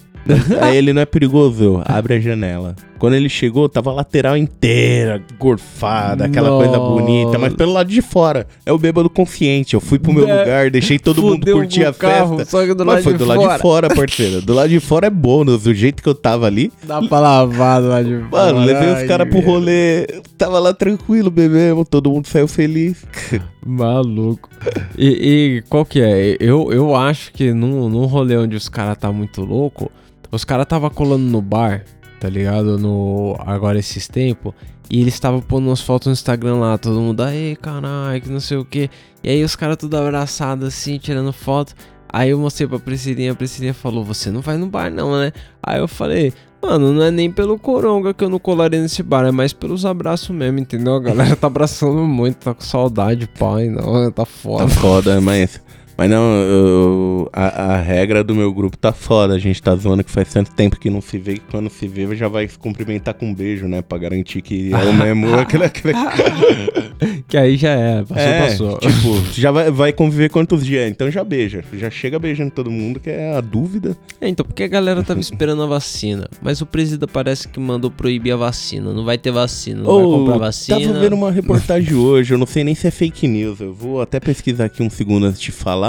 [0.60, 2.74] Aí ele não é perigoso, abre a janela.
[2.98, 7.00] Quando ele chegou, tava a lateral inteira, gorfada, aquela coisa Nossa.
[7.02, 8.46] bonita, mas pelo lado de fora.
[8.66, 9.74] É o bêbado consciente.
[9.74, 12.36] Eu fui pro meu É, lugar, deixei todo mundo Fudeu curtir com a o carro,
[12.38, 12.50] festa.
[12.50, 13.54] Só que do Mas lado foi de do lado fora.
[13.54, 14.42] de fora, parceiro.
[14.42, 16.72] Do lado de fora é bônus, do jeito que eu tava ali.
[16.84, 18.52] Dá pra lavar do lado de fora.
[18.52, 20.06] Mano, levei os caras pro rolê,
[20.36, 23.04] tava lá tranquilo, bebemos, todo mundo saiu feliz.
[23.64, 24.48] Maluco.
[24.96, 26.36] E, e qual que é?
[26.40, 29.90] Eu, eu acho que num, num rolê onde os caras tá muito louco,
[30.32, 31.84] os caras tava colando no bar,
[32.20, 32.78] tá ligado?
[32.78, 34.52] No, agora esses tempos.
[34.90, 38.40] E eles estavam pondo umas fotos no Instagram lá, todo mundo, aí caralho, que não
[38.40, 38.88] sei o que.
[39.22, 41.74] E aí os caras tudo abraçados assim, tirando foto.
[42.10, 45.30] Aí eu mostrei pra Priscilinha, a Priscilinha falou, você não vai no bar não, né?
[45.62, 49.26] Aí eu falei, mano, não é nem pelo coronga que eu não colaria nesse bar,
[49.26, 50.94] é mais pelos abraços mesmo, entendeu?
[50.94, 54.68] A galera tá abraçando muito, tá com saudade, pai, não, tá Tá foda.
[54.68, 55.60] foda, mas.
[55.98, 59.34] Mas não, eu- a, a regra do meu grupo tá foda.
[59.34, 61.88] A gente tá zoando que faz tanto tempo que não se vê que quando se
[61.88, 63.82] vê já vai se cumprimentar com um beijo, né?
[63.82, 65.34] Pra garantir que é o mesmo.
[65.36, 65.94] aquele, aquele...
[67.28, 68.78] Que aí já é, passou, é, passou.
[68.78, 70.90] Tipo, já vai, vai conviver quantos dias?
[70.90, 71.62] Então já beija.
[71.74, 73.96] Já chega beijando todo mundo, que é a dúvida.
[74.20, 77.90] É, então, porque a galera tava esperando a vacina, mas o presidente parece que mandou
[77.90, 78.92] proibir a vacina.
[78.92, 80.80] Não vai ter vacina, não vai comprar vacina.
[80.80, 83.60] Tava vendo uma reportagem hoje, eu não sei nem se é fake news.
[83.60, 85.87] Eu vou até pesquisar aqui um segundo antes de falar.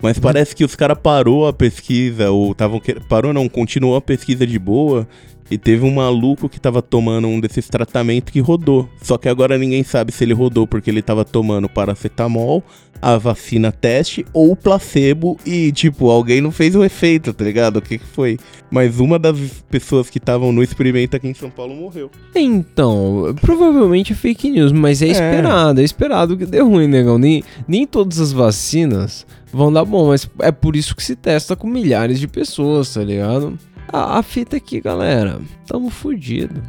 [0.00, 2.80] Mas parece que os caras parou a pesquisa, ou estavam.
[3.08, 5.06] Parou não, continuou a pesquisa de boa.
[5.50, 8.88] E teve um maluco que tava tomando um desses tratamentos que rodou.
[9.00, 12.64] Só que agora ninguém sabe se ele rodou porque ele tava tomando paracetamol,
[13.00, 17.76] a vacina teste ou placebo e, tipo, alguém não fez o efeito, tá ligado?
[17.76, 18.38] O que, que foi?
[18.70, 19.38] Mas uma das
[19.70, 22.10] pessoas que estavam no experimento aqui em São Paulo morreu.
[22.34, 25.10] Então, provavelmente é fake news, mas é, É.
[25.10, 27.18] esperado, é esperado que dê ruim, negão.
[27.18, 31.54] Nem, nem todas as vacinas vão dar bom, mas é por isso que se testa
[31.54, 33.58] com milhares de pessoas, tá ligado?
[33.92, 36.62] A, a fita aqui, galera, tamo fudido.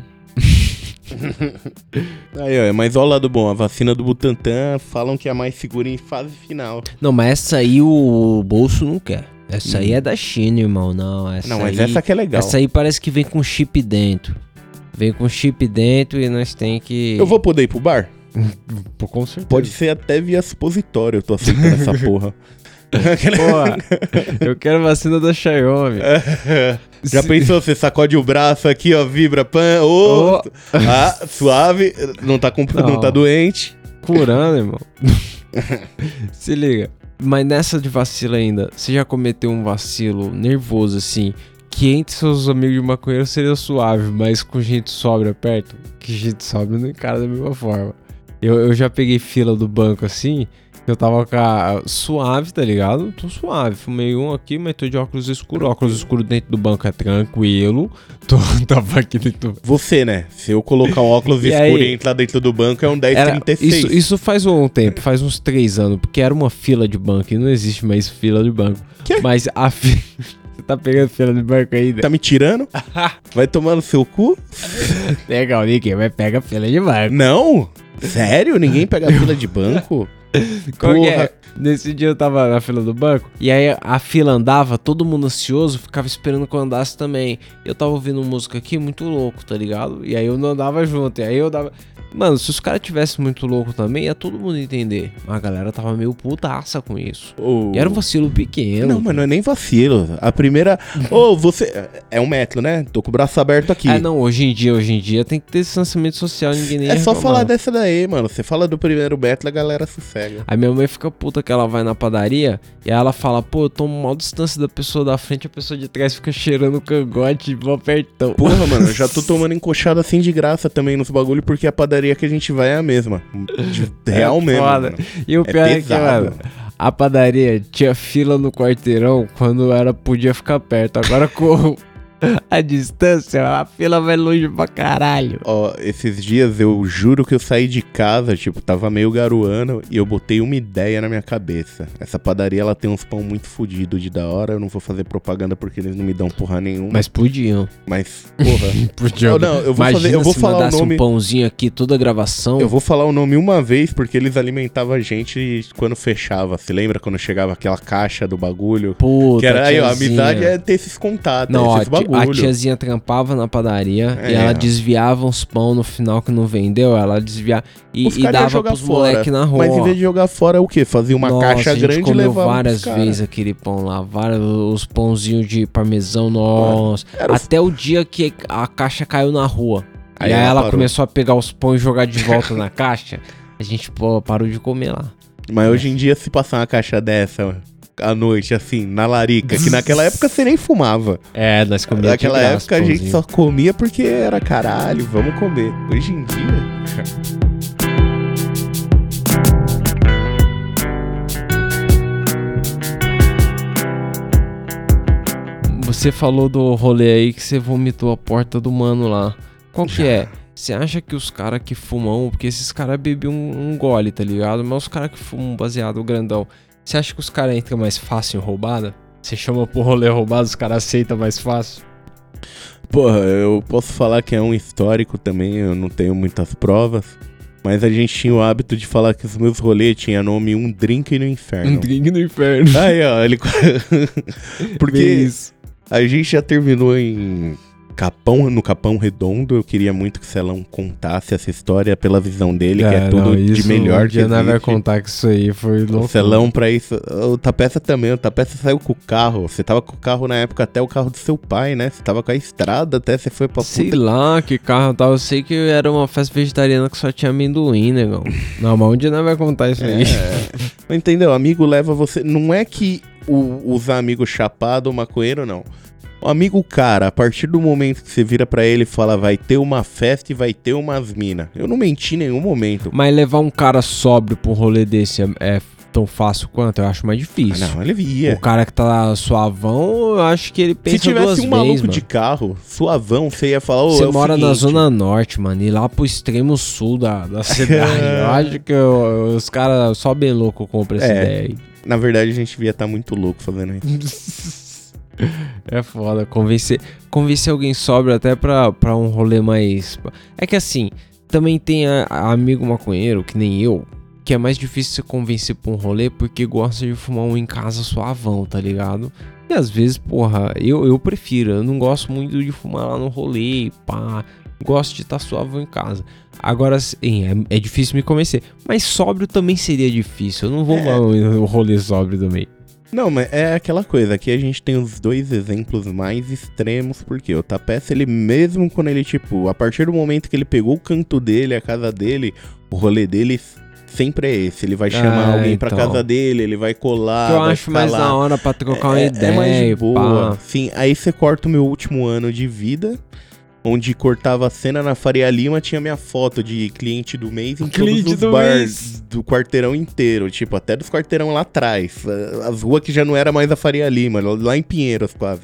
[2.39, 5.33] Aí, ó, mas olha o lado bom, a vacina do Butantan falam que é a
[5.33, 6.83] mais segura em fase final.
[6.99, 9.25] Não, mas essa aí o bolso não quer.
[9.49, 10.93] Essa aí é da China, irmão.
[10.93, 12.39] Não, essa não, mas aí, essa que é legal.
[12.39, 14.35] Essa aí parece que vem com chip dentro.
[14.93, 17.15] Vem com chip dentro e nós tem que.
[17.17, 18.09] Eu vou poder ir pro bar?
[18.99, 19.47] Com certeza.
[19.47, 22.33] Pode ser até via supositório, eu tô aceitando essa porra.
[23.35, 23.77] Porra,
[24.39, 25.99] eu quero vacina da Xiaomi.
[27.03, 30.41] Já pensou, você sacode o braço aqui, ó, vibra, pan, ô, Ô.
[30.73, 32.87] ah, suave, não tá, com, não.
[32.87, 32.99] Não.
[32.99, 33.77] tá doente.
[34.01, 34.79] Curando, irmão.
[36.31, 36.89] Se liga.
[37.21, 41.33] Mas nessa de vacilo ainda, você já cometeu um vacilo nervoso assim,
[41.69, 46.43] que entre seus amigos de maconheiro seria suave, mas com gente sóbria perto, que gente
[46.43, 47.93] sóbria não encara da mesma forma.
[48.41, 50.47] Eu, eu já peguei fila do banco assim,
[50.91, 53.11] eu tava com a, suave, tá ligado?
[53.13, 55.65] Tô suave, fumei um aqui, mas tô de óculos escuro.
[55.67, 57.91] Óculos escuro dentro do banco é tranquilo.
[58.27, 60.25] Tô, tava aqui dentro do Você, né?
[60.29, 61.89] Se eu colocar um óculos E escuro aí?
[61.89, 63.73] e entrar dentro do banco, é um Era- 1036.
[63.85, 67.33] isso, isso faz um tempo, faz uns três anos, porque era uma fila de banco
[67.33, 68.79] e não existe mais fila de banco.
[69.05, 69.19] Quê?
[69.21, 69.97] Mas a fila.
[70.55, 72.01] Você tá pegando fila de banco ainda?
[72.01, 72.67] Tá me tirando?
[73.33, 74.37] Vai tomar no seu cu?
[75.29, 77.13] Legal, ninguém vai pegar fila de banco.
[77.13, 77.69] Não?
[78.01, 78.57] Sério?
[78.59, 80.07] Ninguém pega fila de banco?
[80.77, 81.17] Que é?
[81.17, 81.29] Porra.
[81.57, 85.25] Nesse dia eu tava na fila do banco e aí a fila andava, todo mundo
[85.25, 87.39] ansioso, ficava esperando que eu andasse também.
[87.65, 90.05] Eu tava ouvindo música aqui muito louco, tá ligado?
[90.05, 91.71] E aí eu não andava junto, e aí eu dava.
[92.13, 95.11] Mano, se os caras tivessem muito louco também, ia todo mundo entender.
[95.27, 97.33] A galera tava meio putaça com isso.
[97.39, 98.87] Ô, E era um vacilo pequeno.
[98.95, 100.07] Não, mas não é nem vacilo.
[100.21, 100.79] A primeira.
[101.11, 101.89] Ô, você.
[102.09, 102.85] É um método, né?
[102.91, 103.87] Tô com o braço aberto aqui.
[103.89, 106.87] Ah, não, hoje em dia, hoje em dia tem que ter distanciamento social, ninguém nem
[106.89, 107.21] É só reclamar.
[107.21, 108.27] falar dessa daí, mano.
[108.29, 110.43] Você fala do primeiro método, a galera sossega.
[110.47, 113.65] Aí minha mãe fica puta que ela vai na padaria e aí ela fala, pô,
[113.65, 116.81] eu tomo mal distância da pessoa da frente, a pessoa de trás fica cheirando o
[116.81, 118.33] cangote, mó pertão.
[118.33, 121.71] Porra, mano, eu já tô tomando encoxada assim de graça também nos bagulho, porque a
[121.71, 123.21] padaria que a gente vai é a mesma.
[123.71, 124.63] De Real É mesmo.
[124.63, 124.93] foda.
[125.27, 126.25] E o É pior é, que, pesado.
[126.25, 126.35] mano,
[126.79, 130.97] a padaria tinha fila no quarteirão quando era podia ficar perto.
[131.03, 131.75] Agora com
[132.49, 135.39] a distância, a fila vai longe pra caralho.
[135.45, 139.97] Ó, esses dias eu juro que eu saí de casa, tipo, tava meio garoando e
[139.97, 141.87] eu botei uma ideia na minha cabeça.
[141.99, 144.53] Essa padaria, ela tem uns pão muito fodido de da hora.
[144.53, 146.89] Eu não vou fazer propaganda porque eles não me dão porra nenhuma.
[146.93, 147.67] Mas podiam.
[147.85, 148.67] Mas, porra.
[148.95, 149.33] Podiam.
[149.33, 151.69] Eu- não, eu vou Imagina fazer- eu vou se falar o nome- um pãozinho aqui,
[151.69, 152.59] toda a gravação.
[152.59, 156.57] Eu vou falar o nome uma vez porque eles alimentavam a gente quando fechava.
[156.57, 158.95] Se lembra quando chegava aquela caixa do bagulho?
[158.95, 162.77] Puta, que era aí, ó, amizade é ter esses contatos, Não, ó, esses a tiazinha
[162.77, 164.31] trampava na padaria É.
[164.31, 168.61] e ela desviava uns pão no final que não vendeu, ela desviava e, e dava
[168.63, 169.59] pros fora, moleque na rua.
[169.59, 170.85] Mas em vez de jogar fora, é o quê?
[170.85, 174.01] Fazia uma Nossa, caixa a gente grande e comeu levava várias vezes aquele pão lá,
[174.01, 177.05] vários, os pãozinhos de parmesão, nossa.
[177.17, 179.83] Era Até o dia que a caixa caiu na rua.
[180.19, 183.19] Aí e aí ela começou a pegar os pão e jogar de volta na caixa.
[183.59, 185.05] A gente pô, parou de comer lá.
[185.51, 187.55] Mas hoje em dia, se passar uma caixa dessa
[188.01, 191.19] à noite, assim, na larica, que naquela época você nem fumava.
[191.33, 195.71] É, nós comíamos Naquela época a gente só comia porque era caralho, vamos comer.
[195.91, 196.37] Hoje em dia.
[205.85, 209.35] Você falou do rolê aí que você vomitou a porta do mano lá.
[209.71, 210.27] Qual que é?
[210.53, 214.23] Você acha que os caras que fumam, porque esses caras bebem um, um gole, tá
[214.23, 214.63] ligado?
[214.63, 216.47] Mas os caras que fumam baseado grandão,
[216.87, 218.95] você acha que os caras entram mais fácil em roubada?
[219.21, 221.83] Você chama pro rolê roubado, os caras aceitam mais fácil?
[222.89, 227.03] Porra, eu posso falar que é um histórico também, eu não tenho muitas provas.
[227.61, 230.71] Mas a gente tinha o hábito de falar que os meus rolês tinha nome Um
[230.71, 231.71] Drink no Inferno.
[231.71, 232.79] Um drink no inferno.
[232.79, 233.37] Aí, ó, ele.
[234.79, 235.27] Porque
[235.91, 237.57] a gente já terminou em
[237.97, 239.55] Capão, no Capão Redondo.
[239.55, 243.31] Eu queria muito que o Celão contasse essa história pela visão dele, que é tudo
[243.31, 246.05] não, de isso melhor um que dia nós vai contar que isso aí foi louco.
[246.05, 246.95] O Celão pra isso.
[247.31, 248.13] O Tapeça também.
[248.13, 249.47] O Tapeça saiu com o carro.
[249.47, 251.89] Você tava com o carro na época até o carro do seu pai, né?
[251.89, 253.97] Você tava com a estrada até você foi pra Sei puta.
[253.97, 255.13] lá que carro tal.
[255.13, 258.23] Eu sei que era uma festa vegetariana que só tinha amendoim, negão.
[258.61, 260.03] Não, mas um dia nós vai contar isso aí.
[260.03, 260.95] É.
[260.95, 261.33] Entendeu?
[261.33, 262.23] Amigo leva você.
[262.23, 265.63] Não é que o, os amigos chapado ou maconheiro, não.
[266.29, 269.57] Amigo cara, a partir do momento que você vira pra ele e fala vai ter
[269.57, 271.47] uma festa e vai ter umas minas.
[271.55, 272.89] Eu não menti em nenhum momento.
[272.93, 275.61] Mas levar um cara sóbrio pra um rolê desse é, é
[275.91, 276.79] tão fácil quanto?
[276.79, 277.67] Eu acho mais Ah, difícil.
[277.67, 278.33] não, ele via.
[278.33, 281.73] O cara que tá suavão, eu acho que ele pensa Se tivesse duas um maluco
[281.81, 285.63] vezes, de carro, suavão, você ia falar, ô, Você é mora na zona norte, mano,
[285.63, 288.01] e lá pro extremo sul da, da cidade.
[288.19, 291.23] eu acho que eu- os caras só bem louco compram essa É.
[291.23, 291.57] ideia aí.
[291.85, 294.66] Na verdade, a gente devia estar muito louco fazendo isso.
[295.69, 299.99] É foda, convencer, convencer alguém sóbrio até pra, pra um rolê mais.
[300.37, 300.89] É que assim,
[301.27, 303.85] também tem a- a amigo maconheiro, que nem eu,
[304.23, 307.45] que é mais difícil você convencer pra um rolê porque gosta de fumar um em
[307.45, 309.11] casa suavão, tá ligado?
[309.49, 313.07] E às vezes, porra, eu, eu prefiro, eu não gosto muito de fumar lá no
[313.09, 314.23] rolê, pá.
[314.63, 316.03] Gosto de estar suavão em casa.
[316.39, 318.41] Agora, sim, é, é difícil me convencer.
[318.67, 320.49] Mas sóbrio também seria difícil.
[320.49, 320.97] Eu não vou É.
[320.99, 322.47] no rolê sóbrio também.
[322.91, 327.35] Não, mas é aquela coisa, aqui a gente tem os dois exemplos mais extremos, porque
[327.35, 330.79] o Tapeça, ele mesmo quando ele, tipo, a partir do momento que ele pegou o
[330.79, 332.33] canto dele, a casa dele,
[332.71, 333.39] o rolê dele
[333.87, 334.65] sempre é esse.
[334.65, 335.77] Ele vai chamar Ah, alguém pra então.
[335.79, 337.97] casa dele, ele vai colar, eu vai acho mais lá.
[337.97, 339.31] da hora pra trocar uma é, ideia.
[339.31, 340.31] é mais boa.
[340.31, 340.37] pá.
[340.41, 342.97] Sim, aí você corta o meu último ano de vida,
[343.67, 347.67] onde cortava a cena na Faria Lima, tinha minha foto de cliente do mês em
[347.67, 349.03] Cliente todos os bars mês.
[349.09, 352.05] do quarteirão inteiro, tipo, até dos quarteirão lá atrás.
[352.47, 355.41] As ruas que já não era mais a Faria Lima, lá em Pinheiros quase.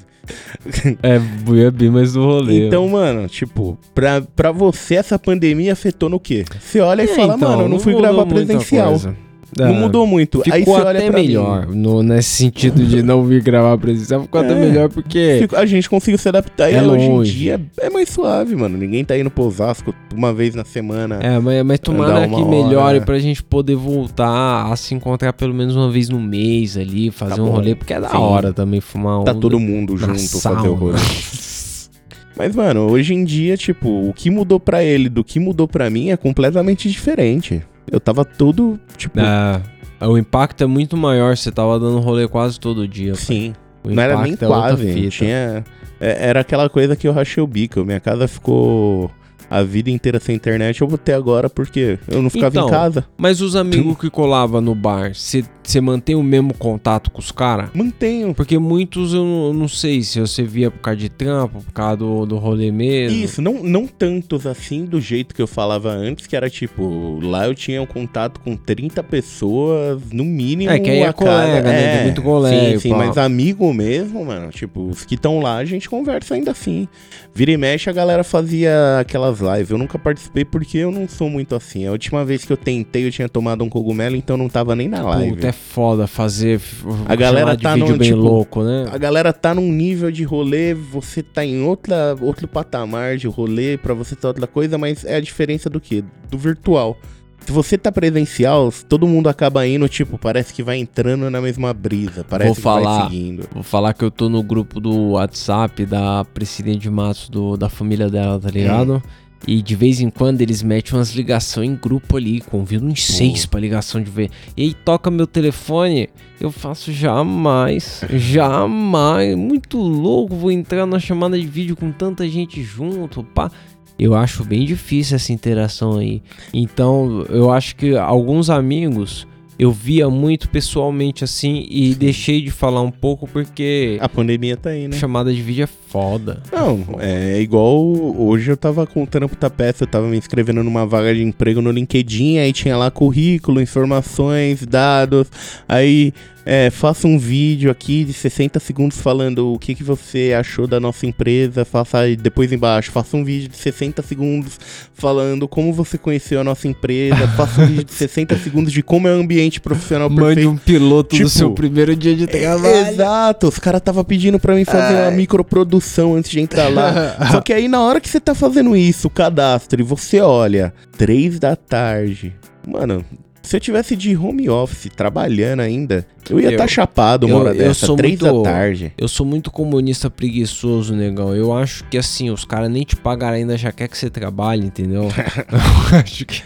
[1.04, 1.20] É,
[1.66, 2.68] é bem mais do rolê.
[2.68, 6.46] Então, mano, tipo, pra, pra você essa pandemia afetou no quê?
[6.62, 8.90] Você olha e É, fala, então, mano, eu não fui mudou gravar presencial.
[8.92, 9.18] coisa.
[9.60, 10.42] Não É, mudou muito.
[10.52, 11.16] Aí Ficou até mim.
[11.16, 14.56] melhor, no, nesse sentido de não vir gravar presencial, ficou até É.
[14.56, 15.38] melhor porque...
[15.42, 17.32] Fico- A gente conseguiu se adaptar e É hoje longe.
[17.32, 18.78] em dia é mais suave, mano.
[18.78, 21.20] Ninguém tá indo pro Osasco uma vez na semana.
[21.22, 23.02] É, mas, mas tomara que melhore hora.
[23.02, 27.36] pra gente poder voltar a se encontrar pelo menos uma vez no mês ali, fazer
[27.36, 28.18] Tá um rolê, porque é da Sim.
[28.18, 29.24] hora também fumar um...
[29.24, 30.98] Tá todo mundo junto fazer o rolê.
[30.98, 31.14] sauna.
[32.36, 35.88] Mas, mano, hoje em dia, tipo, o que mudou pra ele do que mudou pra
[35.90, 37.62] mim é completamente diferente.
[37.92, 39.62] Eu tava todo, tipo, É,
[40.08, 43.16] o impacto é muito maior, você tava dando rolê quase todo dia.
[43.16, 43.54] sim.
[43.86, 45.10] O Não era nem é quase.
[45.10, 45.66] Tinha.
[46.00, 47.84] é- Era aquela coisa que eu rachei o bico.
[47.84, 49.12] Minha casa ficou
[49.50, 50.82] a vida inteira sem internet.
[50.82, 53.06] Eu botei agora porque eu não ficava Então, em casa.
[53.18, 57.70] Mas os amigos que colavam no bar, você mantém o mesmo contato com os caras?
[57.74, 58.34] Mantenho.
[58.34, 61.72] Porque muitos eu não, eu não sei se você via por causa de trampo, por
[61.72, 63.18] causa do, do rolê mesmo.
[63.18, 67.48] Isso, não, não tantos assim do jeito que eu falava antes, que era tipo, lá
[67.48, 70.72] eu tinha um contato com 30 pessoas, no mínimo.
[70.72, 71.96] É, que aí é cada- colega, né?
[71.96, 75.66] Tem muito colega, Sim, sim, mas amigo mesmo, mano, tipo, os que estão lá, a
[75.66, 76.88] gente conversa ainda assim.
[77.34, 79.04] Vira e mexe, a galera fazia
[79.34, 79.72] aquelas lives.
[79.72, 81.88] Eu nunca participei porque eu não sou muito assim.
[81.88, 84.88] A última vez que eu tentei, eu tinha tomado um cogumelo, então não tava nem
[84.88, 85.36] na live.
[85.36, 86.62] Puta, é foda fazer.
[87.08, 88.88] A galera tá num, tipo, louco, né?
[88.92, 93.78] A galera tá num nível de rolê, você tá em outra, outro patamar de rolê,
[93.78, 96.04] pra você tá outra coisa, mas é a diferença do que?
[96.30, 96.98] Do virtual.
[97.46, 101.74] Se você tá presencial, todo mundo acaba indo, tipo, parece que vai entrando na mesma
[101.74, 103.00] brisa, parece Vou que falar.
[103.00, 103.48] vai seguindo.
[103.54, 107.68] Vou falar que eu tô no grupo do WhatsApp da Priscilinha de Matos, do, da
[107.68, 108.96] família dela, tá ligado?
[108.96, 109.23] Hum.
[109.48, 113.46] E de vez em quando eles metem umas ligações em grupo ali, convido uns seis
[113.46, 114.30] pra ligação de ver.
[114.56, 121.38] E aí toca meu telefone, eu faço jamais, jamais, muito louco, vou entrar na chamada
[121.38, 123.52] de vídeo com tanta gente junto, pá.
[124.00, 126.22] Eu acho bem difícil essa interação aí.
[126.54, 129.28] Então, eu acho que alguns amigos
[129.58, 134.72] eu via muito pessoalmente assim e deixei de falar um pouco porque A pandemia tá
[134.72, 134.98] aí, né?
[134.98, 136.42] chamada de vídeo é foda.
[136.52, 137.80] Não, é igual
[138.18, 141.70] hoje eu tava contando pro Tapeça, eu tava me inscrevendo numa vaga de emprego no
[141.70, 145.28] LinkedIn, aí tinha lá currículo, informações, dados,
[145.70, 146.12] aí
[146.46, 150.78] é, faça um vídeo aqui de 60 segundos falando o que, que você achou da
[150.80, 154.60] nossa empresa, faça aí depois embaixo, faça um vídeo de 60 segundos
[154.94, 159.08] falando como você conheceu a nossa empresa, faça um vídeo de 60 segundos de como
[159.08, 160.50] é o ambiente profissional Mande perfeito.
[160.50, 162.90] um piloto Tipo, do seu primeiro dia de trabalho.
[162.90, 165.16] Exato, os caras tava pedindo pra mim fazer uma Ai.
[165.16, 167.18] microprodução instrução antes de entrar lá.
[167.32, 170.74] Só que aí na hora que você tá fazendo isso, o cadastro, e você olha,
[170.98, 172.34] três da tarde.
[172.66, 173.04] Mano,
[173.42, 177.40] se eu tivesse de home office, trabalhando ainda, eu ia estar tá chapado uma eu,
[177.40, 178.94] hora eu dessa, sou três muito- da tarde.
[178.98, 181.36] Eu sou muito comunista preguiçoso, negão.
[181.36, 184.66] Eu acho que assim, os caras nem te pagaram ainda, já quer que você trabalhe,
[184.66, 185.04] entendeu?
[185.92, 186.42] eu acho que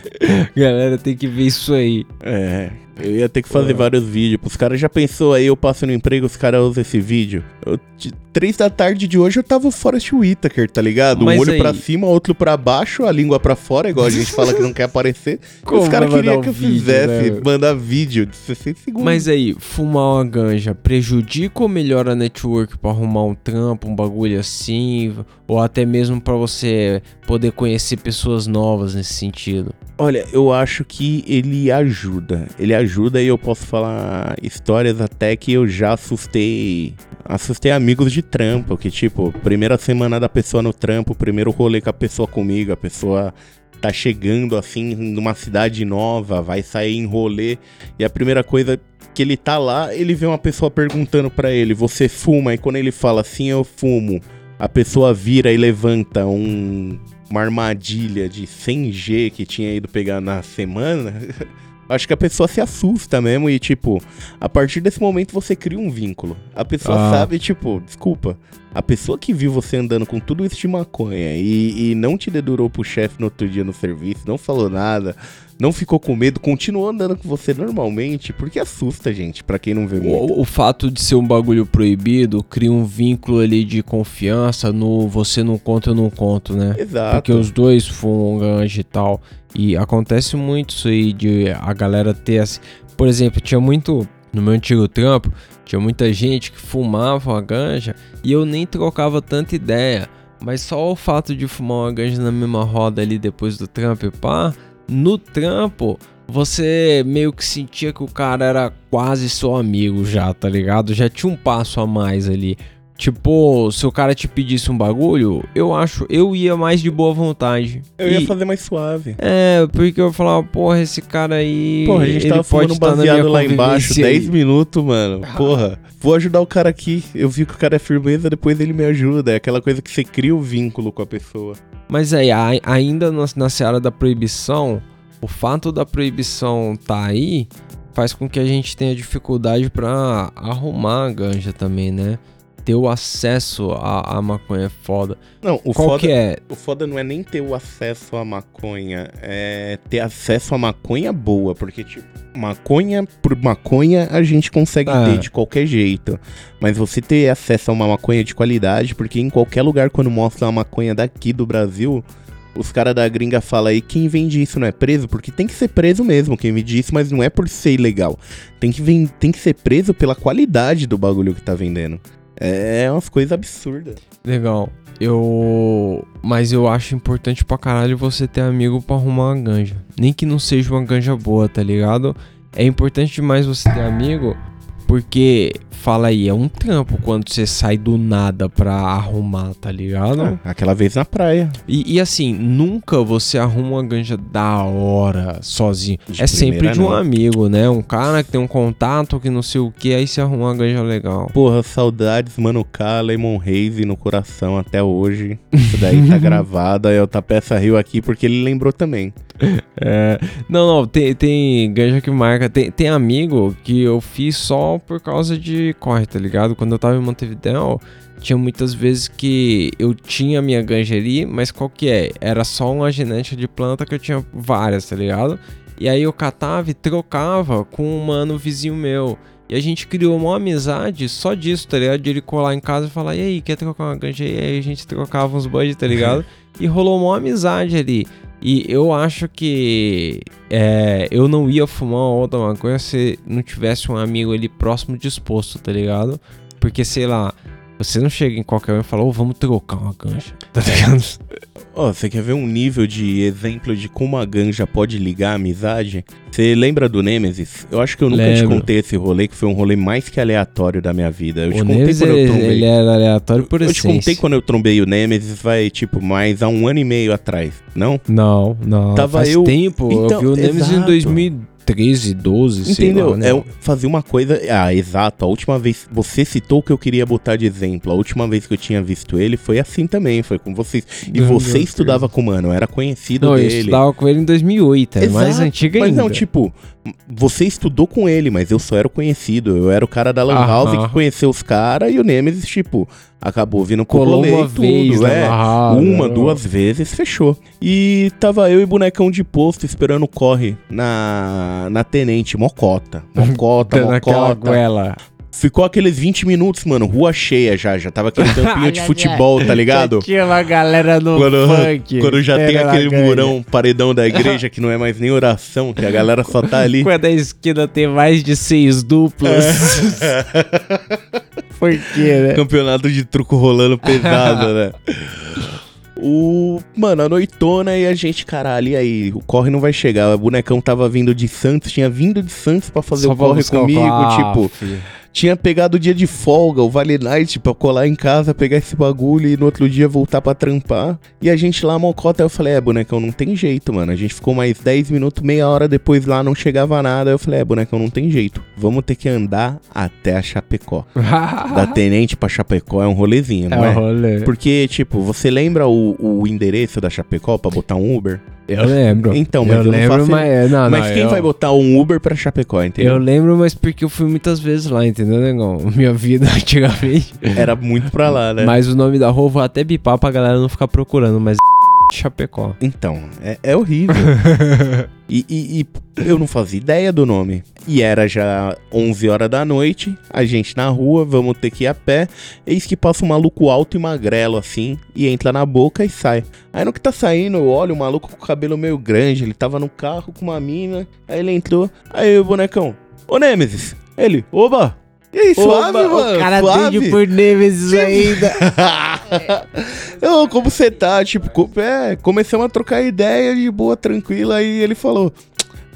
[0.55, 2.03] a galera tem que ver isso aí.
[2.23, 2.71] É,
[3.03, 3.73] eu ia ter que fazer É.
[3.73, 4.41] vários vídeos.
[4.43, 7.43] Os caras já pensou aí, eu passo no emprego, os caras usam esse vídeo.
[7.65, 11.25] Eu, de- três da tarde de hoje eu tava o Forrest Whitaker, tá ligado?
[11.25, 14.09] Mas um olho aí- pra cima, outro pra baixo, a língua pra fora, igual a
[14.09, 15.39] gente fala que não quer aparecer.
[15.65, 17.41] Como os caras queriam que eu vídeo, fizesse, né?
[17.43, 19.03] mandar vídeo de 60 segundos.
[19.05, 23.95] Mas aí, fumar uma ganja prejudica ou melhora a network pra arrumar um trampo, um
[23.95, 25.15] bagulho assim?
[25.47, 29.73] Ou até mesmo pra você poder conhecer pessoas novas nesse sentido?
[29.97, 32.47] Olha, eu acho que ele ajuda.
[32.59, 36.93] Ele ajuda e eu posso falar histórias até que eu já assustei.
[37.25, 41.89] Assustei amigos de trampo, que tipo, primeira semana da pessoa no trampo, primeiro rolê com
[41.89, 43.33] a pessoa comigo, a pessoa
[43.81, 47.57] tá chegando assim numa cidade nova, vai sair em rolê,
[47.97, 48.79] e a primeira coisa
[49.13, 52.75] que ele tá lá, ele vê uma pessoa perguntando pra ele: "Você fuma?" E quando
[52.77, 54.21] ele fala assim, eu fumo,
[54.59, 56.97] a pessoa vira e levanta um
[57.29, 61.13] uma armadilha de 100G que tinha ido pegar na semana,
[61.89, 64.01] acho que a pessoa se assusta mesmo e, tipo,
[64.39, 66.37] a partir desse momento você cria um vínculo.
[66.55, 67.11] A pessoa Ah.
[67.11, 68.37] sabe, tipo, desculpa,
[68.73, 72.31] a pessoa que viu você andando com tudo isso de maconha e, e não te
[72.31, 75.13] dedurou pro chefe no outro dia no serviço, não falou nada,
[75.59, 79.87] não ficou com medo, continuou andando com você normalmente, porque assusta, gente, pra quem não
[79.87, 80.33] vê muito.
[80.33, 85.07] O, o fato de ser um bagulho proibido cria um vínculo ali de confiança no
[85.07, 86.75] você não conta, eu não conto, né?
[86.77, 87.15] Exato.
[87.15, 89.21] Porque os dois fumam ganja e tal.
[89.55, 92.59] E acontece muito isso aí de a galera ter assim.
[92.95, 94.07] Por exemplo, tinha muito.
[94.33, 95.31] No meu antigo trampo,
[95.65, 100.07] tinha muita gente que fumava uma ganja e eu nem trocava tanta ideia.
[100.39, 104.05] Mas só o fato de fumar uma ganja na mesma roda ali depois do trampo
[104.05, 104.53] e pá,
[104.87, 110.49] no trampo, você meio que sentia que o cara era quase seu amigo já, tá
[110.49, 110.93] ligado?
[110.93, 112.57] Já tinha um passo a mais ali.
[112.97, 117.13] Tipo, se o cara te pedisse um bagulho, eu acho, eu ia mais de boa
[117.13, 117.83] vontade.
[117.95, 119.15] Eu ia E- fazer mais suave.
[119.19, 121.83] É, porque eu falava, porra, esse cara aí.
[121.85, 124.31] Porra, a gente ele tava pode minha baseado lá embaixo, convivência 10 aí.
[124.31, 125.21] minutos, mano.
[125.37, 127.03] Porra, vou ajudar o cara aqui.
[127.13, 129.31] Eu vi que o cara é firmeza, depois ele me ajuda.
[129.31, 131.53] É aquela coisa que você cria o vínculo com a pessoa.
[131.87, 132.29] Mas aí,
[132.63, 134.81] ainda na, na seara da proibição,
[135.21, 137.47] o fato da proibição tá aí
[137.93, 142.17] faz com que a gente tenha dificuldade pra arrumar a ganja também, né?
[142.67, 145.17] Ter o acesso à, à maconha é foda.
[145.41, 146.35] Não, o Qual foda, que é?
[146.49, 151.13] o foda não é nem ter o acesso à maconha, é ter acesso à maconha
[151.13, 152.03] boa, porque, tipo,
[152.37, 155.05] maconha por maconha a gente consegue Ah.
[155.05, 156.19] ter de qualquer jeito.
[156.59, 160.45] Mas você ter acesso a uma maconha de qualidade, porque em qualquer lugar, quando mostra
[160.47, 162.03] uma maconha daqui do Brasil,
[162.53, 165.07] os caras da gringa falam aí, quem vende isso não é preso?
[165.07, 168.19] Porque tem que ser preso mesmo quem vende isso, mas não é por ser ilegal.
[168.59, 171.97] Tem que, ven- tem que ser preso pela qualidade do bagulho que tá vendendo.
[172.39, 173.95] É umas coisas absurdas.
[174.25, 174.69] Legal.
[174.99, 176.05] Eu.
[176.21, 179.77] Mas eu acho importante pra caralho você ter amigo pra arrumar uma ganja.
[179.99, 182.15] Nem que não seja uma ganja boa, tá ligado?
[182.55, 184.35] É importante demais você ter amigo,
[184.87, 190.39] porque, fala aí, é um trampo quando você sai do nada pra arrumar, tá ligado?
[190.43, 191.49] Ah, aquela vez na praia.
[191.67, 195.97] E, e assim, nunca você arruma uma ganja da hora sozinho.
[196.09, 196.93] De é sempre de um não.
[196.93, 197.69] amigo, né?
[197.69, 200.55] Um cara que tem um contato que não sei o que, aí você arruma uma
[200.55, 201.29] ganja legal.
[201.33, 205.39] Porra, saudades, Mano K, Lemon Haze no coração até hoje.
[205.51, 209.13] Isso daí tá gravado, aí o Tapeça riu aqui porque ele lembrou também.
[209.79, 210.19] É,
[210.49, 212.49] não, não, tem, tem ganja que marca.
[212.49, 216.55] Tem, tem amigo que eu fiz só por causa de corre, tá ligado?
[216.55, 217.79] Quando eu tava em Montevideo,
[218.19, 222.11] tinha muitas vezes que eu tinha minha ganja ali, mas qual que é?
[222.19, 225.39] Era só uma genética de planta que eu tinha várias, tá ligado?
[225.79, 229.17] E aí eu catava e trocava com um mano vizinho meu.
[229.49, 232.01] E a gente criou uma amizade só disso, tá ligado?
[232.01, 234.25] De ele colar em casa e falar, e aí, quer trocar uma ganja?
[234.25, 236.25] E aí a gente trocava uns buds, tá ligado?
[236.59, 238.05] e rolou uma amizade ali.
[238.41, 243.91] E eu acho que é, eu não ia fumar uma outra maconha se não tivesse
[243.91, 246.19] um amigo ali próximo disposto, tá ligado?
[246.59, 247.33] Porque, sei lá,
[247.77, 251.03] você não chega em qualquer um e fala, ô, vamos trocar uma ganja, tá ligado?
[251.79, 255.35] Ó, você quer ver um nível de exemplo de como a ganja pode ligar a
[255.35, 256.03] amizade?
[256.31, 257.67] Você lembra do Nemesis?
[257.71, 258.55] Eu acho que eu nunca te Lembro.
[258.57, 261.41] contei esse rolê, que foi um rolê mais que aleatório da minha vida.
[261.41, 262.49] Eu te o contei Neves, quando eu trombei.
[262.49, 263.93] ele era aleatório por eu te essência.
[263.93, 267.53] contei quando eu trombei o Nemesis, vai, tipo, mais há um ano e meio atrás,
[267.75, 268.01] não?
[268.09, 269.87] Não, não, Tava faz eu- tempo.
[269.91, 270.91] Então, eu vi o Nemesis em exato.
[271.67, 273.09] 13, 12, Entendeu?
[273.11, 273.29] lá, né?
[273.29, 274.39] É fazer uma coisa.
[274.49, 275.25] Ah, exato.
[275.25, 275.85] A última vez.
[275.91, 277.91] Você citou o que eu queria botar de exemplo.
[277.91, 280.23] A última vez que eu tinha visto ele foi assim também.
[280.23, 280.85] Foi com vocês.
[281.13, 281.65] E Meu você Deus.
[281.69, 283.57] estudava com o mano, era conhecido Não, eu dele.
[283.59, 286.01] estudava com ele em 2008, é mais Exato, antiga Mas ainda.
[286.01, 286.53] não, tipo,
[287.07, 289.55] você estudou com ele, mas eu só era o conhecido.
[289.57, 292.87] Eu era o cara da Lan House que conheceu os caras e o Nemesis, tipo,
[293.21, 294.61] acabou vindo pro Colou rolê uma e tudo.
[294.61, 295.27] vez é.
[295.27, 296.13] House, Uma, né?
[296.13, 297.37] duas vezes, fechou.
[297.61, 303.03] E tava eu e bonecão de posto esperando o corre na, na Tenente, mocota.
[303.15, 304.35] Mocota, mocota.
[304.35, 304.95] goela.
[305.39, 307.77] Ficou aqueles 20 minutos, mano, rua cheia já.
[307.77, 309.99] Já tava aquele campinho de futebol, tá ligado?
[310.25, 311.99] Uma galera no Quando, funk.
[311.99, 313.05] quando já tem aquele ganha.
[313.05, 316.61] murão, paredão da igreja, que não é mais nem oração, que a galera só tá
[316.61, 316.81] ali.
[316.83, 319.29] Quando a esquina tem mais de seis duplos.
[321.59, 322.33] Por quê, né?
[322.33, 324.71] Campeonato de truco rolando pesado, né?
[325.99, 326.59] O.
[326.75, 329.11] Mano, a noitona e a gente, caralho, e aí?
[329.15, 330.13] O corre não vai chegar.
[330.13, 333.43] O bonecão tava vindo de Santos, tinha vindo de Santos pra fazer Só o corre
[333.43, 334.55] comigo, carro, tipo.
[334.55, 334.77] filho.
[335.17, 338.75] Tinha pegado o dia de folga, o Vale Night, pra colar em casa, pegar esse
[338.75, 340.99] bagulho e no outro dia voltar pra trampar.
[341.19, 343.91] E a gente lá, mocota, eu falei, é, bonecão, não tem jeito, mano.
[343.91, 347.09] A gente ficou mais 10 minutos, meia hora depois lá, não chegava nada.
[347.09, 348.43] Eu falei, é, bonecão, não tem jeito.
[348.55, 350.85] Vamos ter que andar até a Chapecó.
[351.55, 353.71] Da Tenente pra Chapecó é um rolezinho, não É é?
[353.71, 354.19] o rolê.
[354.19, 358.21] Porque, tipo, você lembra o, o endereço da Chapecó pra botar um Uber?
[358.47, 359.15] Eu lembro.
[359.15, 360.51] Então, mas eu, eu não lembro, faço- mas...
[360.51, 362.93] Não, Mas não, quem eu- vai botar um Uber pra Chapecó, entendeu?
[362.93, 365.57] Eu lembro, mas porque eu fui muitas vezes lá, entendeu, negão?
[365.75, 367.13] Minha vida antigamente.
[367.21, 368.45] Era muito pra lá, né?
[368.45, 371.37] Mas o nome da rua eu vou até bipar pra galera não ficar procurando, mas
[371.93, 372.55] Chapecó.
[372.61, 373.95] Então, é, é horrível.
[375.09, 375.67] e, e- e
[376.07, 377.43] eu não fazia ideia do nome.
[377.67, 381.67] E era já 11 horas da noite, a gente na rua, vamos ter que ir
[381.67, 382.07] a pé.
[382.45, 386.23] Eis que passa um maluco alto e magrelo assim, e entra na boca e sai.
[386.53, 389.33] Aí no que tá saindo, eu olho o maluco com o cabelo meio grande, ele
[389.33, 390.87] tava no carro com uma mina.
[391.07, 392.75] Aí ele entrou, aí o bonecão,
[393.07, 394.77] ô Nemesis, ele, oba!
[395.13, 396.15] E aí, suave, Oba, mano?
[396.15, 396.63] O cara suave?
[396.77, 398.31] atende por Nemesis ainda.
[400.01, 401.03] Eu, como você tá?
[401.03, 405.11] Tipo, é, começamos a trocar ideia de boa, tranquila, aí ele falou.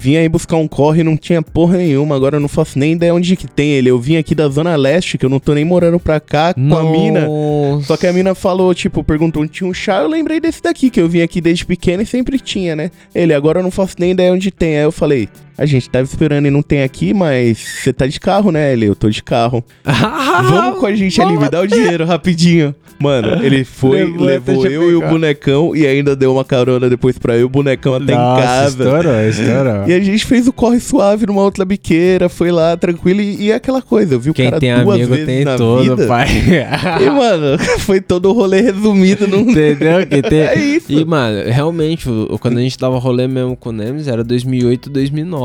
[0.01, 3.13] Vim aí buscar um corre, não tinha porra nenhuma, agora eu não faço nem ideia
[3.13, 3.87] onde que tem ele.
[3.87, 6.75] Eu vim aqui da Zona Leste, que eu não tô nem morando pra cá, com
[6.75, 7.27] a mina.
[7.27, 7.85] Nossa.
[7.85, 10.89] Só que a mina falou, tipo, perguntou onde tinha um chá, eu lembrei desse daqui,
[10.89, 12.89] que eu vim aqui desde pequeno e sempre tinha, né?
[13.13, 14.75] Ele, agora eu não faço nem ideia onde tem.
[14.75, 18.19] Aí eu falei, a gente tava esperando e não tem aqui, mas você tá de
[18.19, 18.73] carro, né?
[18.73, 19.63] Ele, eu tô de carro.
[20.49, 22.75] Vamos com a gente ali, me dá o dinheiro rapidinho.
[22.99, 26.87] Mano, ele foi, levou deixa eu eu e o bonecão e ainda deu uma carona
[26.87, 28.83] depois pra eu e o bonecão até Nossa, em casa.
[28.83, 29.87] estourou, estourou.
[29.87, 33.51] E a gente fez o corre suave numa outra biqueira, foi lá tranquilo e, e
[33.51, 35.81] é aquela coisa, eu vi o Quem cara tem duas amigo vezes tem na todo,
[35.81, 36.07] vida.
[36.07, 36.27] pai.
[37.01, 39.49] E, mano, foi todo o rolê resumido num...
[39.49, 40.05] Entendeu?
[40.05, 40.39] Que tem...
[40.41, 40.91] É isso.
[40.91, 42.07] E, mano, realmente,
[42.39, 45.40] quando a gente dava rolê mesmo com o Nemes, era 2008, 2009.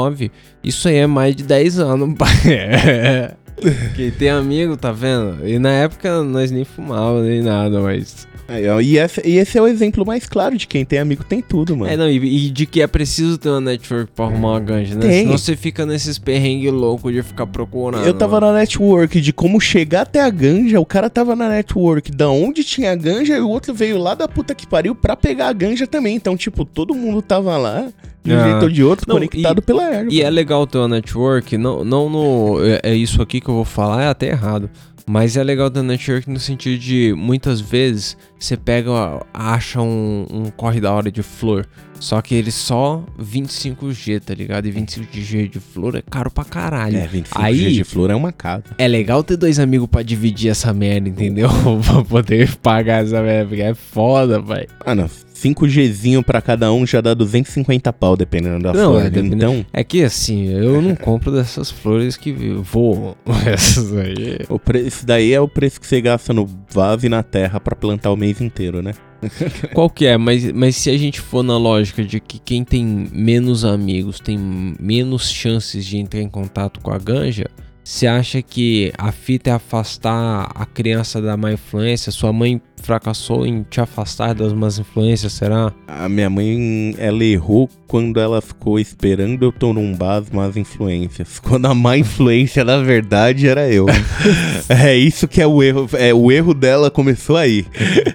[0.63, 2.31] Isso aí é mais de 10 anos, pai.
[3.97, 5.47] Quem tem amigo, tá vendo?
[5.49, 8.29] E na época nós nem fumávamos nem nada, mas.
[8.73, 11.41] Ó, e, essa- e esse é o exemplo mais claro de quem tem amigo tem
[11.41, 11.91] tudo, mano.
[11.91, 14.95] É, não, e, e de que é preciso ter uma network pra arrumar uma ganja,
[14.95, 15.01] né?
[15.01, 15.25] Tem.
[15.25, 18.07] Senão você fica nesses perrengues loucos de ficar procurando.
[18.07, 18.53] Eu tava mano.
[18.53, 22.63] na network de como chegar até a ganja, o cara tava na network da onde
[22.63, 25.53] tinha a ganja e o outro veio lá da puta que pariu pra pegar a
[25.53, 26.15] ganja também.
[26.15, 27.89] Então, tipo, todo mundo tava lá,
[28.27, 28.51] de um Ah.
[28.51, 30.09] jeito ou de outro, Não, conectado e- pela erva.
[30.13, 32.59] E é legal ter uma network, não, não no.
[32.65, 34.69] É, é isso aqui que eu vou falar, é até errado.
[35.09, 38.91] Mas é legal ter network no sentido de muitas vezes você pega,
[39.33, 41.67] acha um, um corre da hora de flor.
[41.99, 44.67] Só que ele só 25G, tá ligado?
[44.67, 46.99] E 25G de flor é caro pra caralho.
[46.99, 48.65] É, 25 Aí- de flor é uma casa.
[48.77, 51.49] É legal ter dois amigos pra dividir essa merda, entendeu?
[51.87, 54.67] pra poder pagar essa merda, porque é foda, pai.
[54.85, 55.09] Ah, não.
[55.35, 59.01] 5Gzinho pra cada um já dá 250 pau, dependendo da Não, flor.
[59.07, 62.33] é, dependendo- Então, É que assim, eu não compro dessas flores que
[62.63, 63.15] voam.
[63.47, 64.39] Essas aí.
[64.49, 64.81] o pre...
[64.87, 68.11] esse daí é o preço que você gasta no vaso e na terra pra plantar
[68.11, 68.93] o mês inteiro, né?
[69.73, 70.17] Qual que é?
[70.17, 74.39] Mas, mas se a gente for na lógica de que quem tem menos amigos tem
[74.79, 77.47] menos chances de entrar em contato com a ganja,
[77.83, 82.11] você acha que a fita é afastar a criança da má influência?
[82.11, 85.73] Sua mãe fracassou em te afastar das más influências, será?
[85.87, 91.39] A minha mãe, ela errou quando ela ficou esperando eu tomar as más influências.
[91.47, 93.87] Quando a má influência, na verdade, era eu.
[94.69, 95.89] é isso que é o erro.
[95.95, 97.65] É, o erro dela começou aí.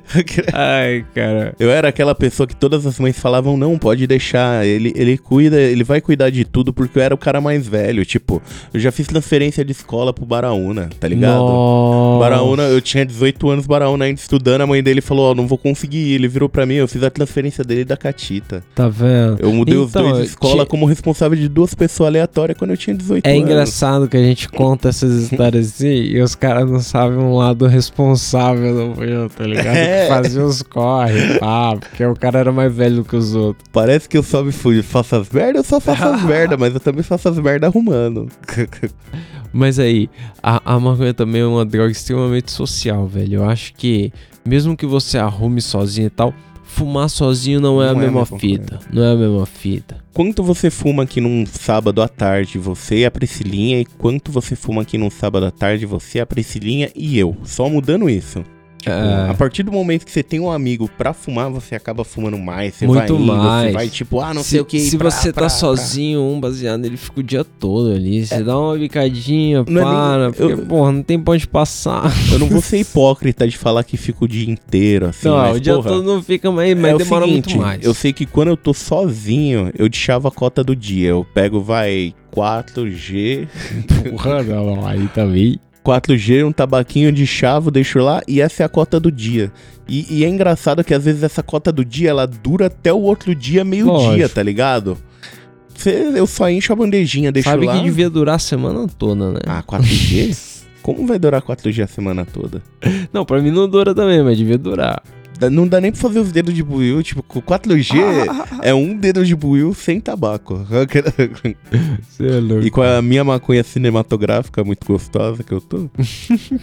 [0.51, 1.55] Ai, cara.
[1.57, 5.59] Eu era aquela pessoa que todas as mães falavam, não, pode deixar, ele, ele cuida,
[5.59, 8.05] ele vai cuidar de tudo, porque eu era o cara mais velho.
[8.05, 8.41] Tipo,
[8.73, 11.39] eu já fiz transferência de escola pro Baraúna, tá ligado?
[11.39, 12.19] Nossa.
[12.19, 15.47] Baraúna, eu tinha 18 anos, Baraúna ainda estudando mudando, a mãe dele falou, ó, não
[15.47, 16.11] vou conseguir.
[16.13, 18.63] Ele virou pra mim, eu fiz a transferência dele da Catita.
[18.75, 19.37] Tá vendo?
[19.39, 22.71] Eu mudei os Então, dois de escola ti- como responsável de duas pessoas aleatórias quando
[22.71, 23.41] eu tinha 18 É anos.
[23.43, 27.65] engraçado que a gente conta essas histórias assim e os caras não sabem um lado
[27.67, 29.75] responsável do Will, tá ligado?
[29.81, 30.03] É.
[30.03, 33.65] Que fazia os corre, pá, porque o cara era mais velho que os outros.
[33.71, 36.73] Parece que eu só me fui, faço as merdas, eu só faço as merdas, mas
[36.73, 38.27] eu também faço as merdas arrumando.
[39.53, 40.09] Mas aí,
[40.41, 43.35] a, a maconha também é uma droga extremamente social, velho.
[43.39, 44.11] Eu acho que,
[44.45, 46.33] mesmo que você arrume sozinho e tal,
[46.63, 48.79] fumar sozinho não é a Não é a mesma mesma fita.
[48.91, 49.97] Não é a mesma fita.
[50.13, 54.55] Quanto você fuma aqui num sábado à tarde, você e a Priscilinha, e quanto você
[54.55, 57.37] fuma aqui num sábado à tarde, você, a Priscilinha e eu.
[57.43, 58.43] Só mudando isso.
[58.81, 59.29] Tipo, É.
[59.29, 62.73] A partir do momento que você tem um amigo pra fumar, você acaba fumando mais,
[62.75, 63.67] você Muito vai indo, mais.
[63.67, 64.79] você vai tipo, ah, não se, sei o que.
[64.79, 68.25] Se pra- você pra- tá pra- sozinho, um baseado, ele fica o dia todo ali.
[68.25, 71.47] Você dá uma bicadinha, Não é para, nem- porque, eu- porra, não tem pra onde
[71.47, 72.11] passar.
[72.31, 75.57] Eu não vou ser hipócrita de falar que fico o dia inteiro, assim, não, mas,
[75.57, 77.85] o dia porra, todo não fica, mas, mas é o demora seguinte, muito mais.
[77.85, 81.09] Eu sei que quando eu tô sozinho, eu deixava a cota do dia.
[81.09, 83.47] Eu pego, vai, 4G,
[84.09, 85.59] Porra, não, aí também.
[85.85, 89.51] 4G, um tabaquinho de chavo, deixo lá e essa é a cota do dia.
[89.87, 92.99] E, e é engraçado que às vezes essa cota do dia ela dura até o
[93.01, 94.97] outro dia, meio-dia, tá ligado?
[95.75, 97.75] Cê- eu só encho a bandejinha, deixo Sabe lá.
[97.77, 99.39] que devia durar a semana toda, né?
[99.47, 100.61] Ah, 4G?
[100.83, 102.61] Como vai durar 4G a semana toda?
[103.13, 105.01] Não, pra mim não dura também, mas devia durar.
[105.49, 107.95] Não dá nem pra fazer os dedos de buiu, tipo, com 4G
[108.61, 110.65] é um dedo de buiu sem tabaco.
[112.07, 112.65] Você é louco.
[112.65, 115.89] e com a minha maconha cinematográfica muito gostosa que eu tô.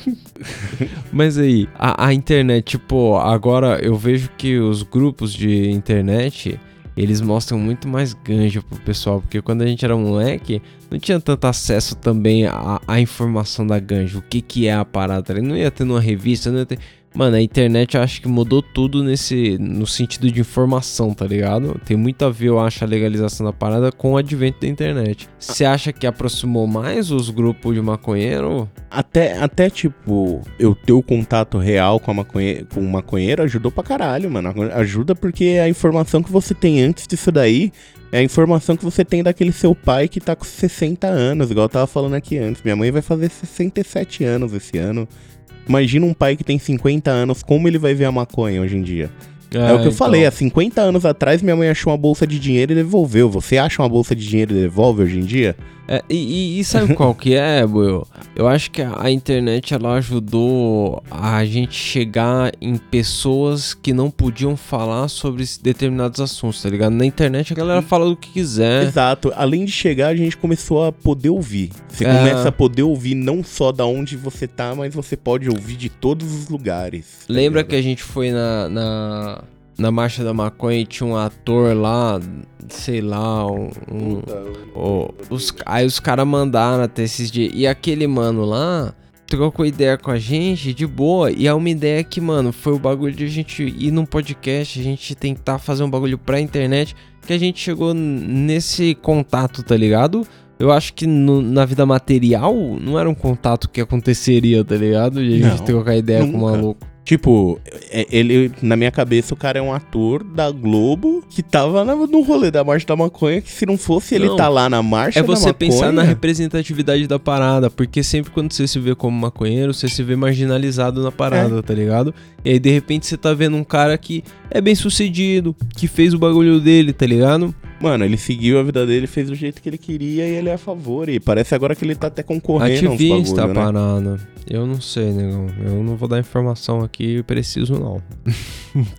[1.12, 6.58] Mas aí, a, a internet, tipo, agora eu vejo que os grupos de internet,
[6.96, 10.60] eles mostram muito mais ganja pro pessoal, porque quando a gente era moleque,
[10.90, 14.84] não tinha tanto acesso também à, à informação da ganja, o que que é a
[14.84, 15.40] parada, né?
[15.40, 16.78] não ia ter numa revista, não ia ter...
[17.14, 21.80] Mano, a internet eu acho que mudou tudo nesse no sentido de informação, tá ligado?
[21.84, 25.28] Tem muito a ver, eu acho, a legalização da parada com o advento da internet.
[25.38, 28.68] Você acha que aproximou mais os grupos de maconheiro?
[28.90, 33.72] Até, até tipo, eu ter o contato real com, a maconhe com o maconheiro ajudou
[33.72, 34.52] pra caralho, mano.
[34.74, 37.72] Ajuda porque a informação que você tem antes disso daí
[38.12, 41.64] é a informação que você tem daquele seu pai que tá com 60 anos, igual
[41.64, 42.62] eu tava falando aqui antes.
[42.62, 45.06] Minha mãe vai fazer 67 anos esse ano.
[45.68, 48.82] Imagina um pai que tem 50 anos, como ele vai ver a maconha hoje em
[48.82, 49.10] dia?
[49.50, 52.38] É, o que eu falei, há 50 anos atrás minha mãe achou uma bolsa de
[52.38, 53.30] dinheiro e devolveu.
[53.30, 55.56] Você acha uma bolsa de dinheiro e devolve hoje em dia?
[55.88, 58.06] É, e, e- sabe qual que é, Will?
[58.36, 64.54] Eu acho que a, internet ela ajudou a gente chegar em pessoas que não podiam
[64.56, 66.92] falar sobre determinados assuntos, tá ligado?
[66.92, 68.82] Na internet a galera fala do que quiser.
[68.84, 69.32] Exato.
[69.34, 71.70] Além de chegar, a gente começou a poder ouvir.
[71.88, 72.14] Você É.
[72.18, 75.88] começa a poder ouvir não só da onde você tá, mas você pode ouvir de
[75.88, 77.24] todos os lugares.
[77.26, 79.42] tá Lembra que a gente foi na, na,
[79.78, 82.20] na Marcha da Maconha e tinha um ator lá,
[82.68, 83.70] sei lá, um.
[83.90, 84.22] um-
[84.74, 87.52] o- os, aí os caras mandaram até esses dias.
[87.54, 88.92] E aquele mano lá
[89.26, 91.30] trocou ideia com a gente de boa.
[91.30, 94.80] E é uma ideia que, mano, foi o bagulho de a gente ir num podcast,
[94.80, 96.94] a gente tentar fazer um bagulho pra internet.
[97.26, 100.26] Que a gente chegou nesse contato, tá ligado?
[100.58, 105.22] Eu acho que no- na vida material não era um contato que aconteceria, tá ligado?
[105.22, 106.44] E a gente Não, trocar ideia com o nunca.
[106.50, 106.86] maluco.
[107.08, 107.58] Tipo,
[107.90, 112.20] é- ele, na minha cabeça, o cara é um ator da Globo que tava no
[112.20, 114.36] rolê da Marcha da Maconha, que se não fosse ele Não.
[114.36, 115.54] tá lá na Marcha É da você Maconha...
[115.54, 120.02] pensar na representatividade da parada, porque sempre quando você se vê como maconheiro, você se
[120.02, 122.12] vê marginalizado na parada, tá ligado?
[122.44, 126.12] E aí de repente você tá vendo um cara que é bem sucedido, que fez
[126.12, 127.54] o bagulho dele, tá ligado?
[127.80, 130.54] Mano, ele seguiu a vida dele, fez do jeito que ele queria e ele é
[130.54, 131.08] a favor.
[131.08, 133.64] E parece agora que ele tá até concorrendo Ativista uns bagulho, né?
[133.64, 134.20] parada.
[134.50, 135.46] Eu não sei, negão.
[135.64, 138.02] Eu não vou dar informação aqui preciso, não.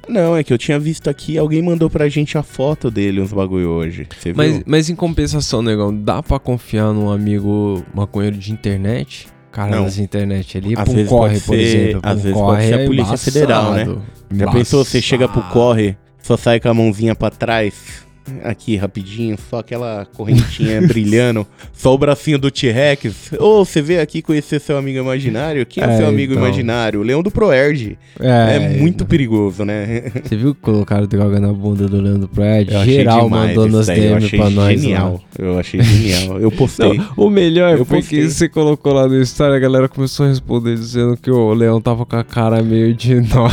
[0.07, 3.31] Não, é que eu tinha visto aqui, alguém mandou pra gente a foto dele, uns
[3.31, 4.07] bagulho hoje.
[4.17, 4.63] Você Mas, viu?
[4.65, 9.27] mas em compensação, negão, dá pra confiar num amigo maconheiro de internet?
[9.51, 9.83] Cara Não.
[9.85, 11.99] das internet ali, Às vezes corre, pode por exemplo.
[12.03, 13.81] às vezes pode corre ser a é Polícia Federal, né?
[13.83, 14.03] embaçado.
[14.33, 15.53] Já pensou, você chega pro Embaçado.
[15.53, 18.05] corre, só sai com a mãozinha pra trás,
[18.43, 23.31] aqui rapidinho, só aquela correntinha brilhando, só o bracinho do T-Rex.
[23.39, 25.65] Ô, você veio aqui conhecer seu amigo imaginário?
[25.65, 26.45] Quem é, É, seu amigo então.
[26.45, 26.99] imaginário?
[26.99, 27.97] O Leão do Proerd.
[28.19, 30.11] É, muito perigoso, né?
[30.23, 32.73] Você viu que colocaram droga na bunda do Leandro Proerd?
[32.73, 34.81] Eu Geral mandou nas eu DM pra nós.
[34.81, 35.13] genial.
[35.13, 35.45] Lá.
[35.45, 36.39] Eu achei genial.
[36.39, 36.97] Eu postei.
[36.99, 38.29] Não, o melhor Eu foi que postei.
[38.29, 42.05] você colocou lá no Story, a galera começou a responder dizendo que o Leão tava
[42.05, 43.47] com a cara meio de nó.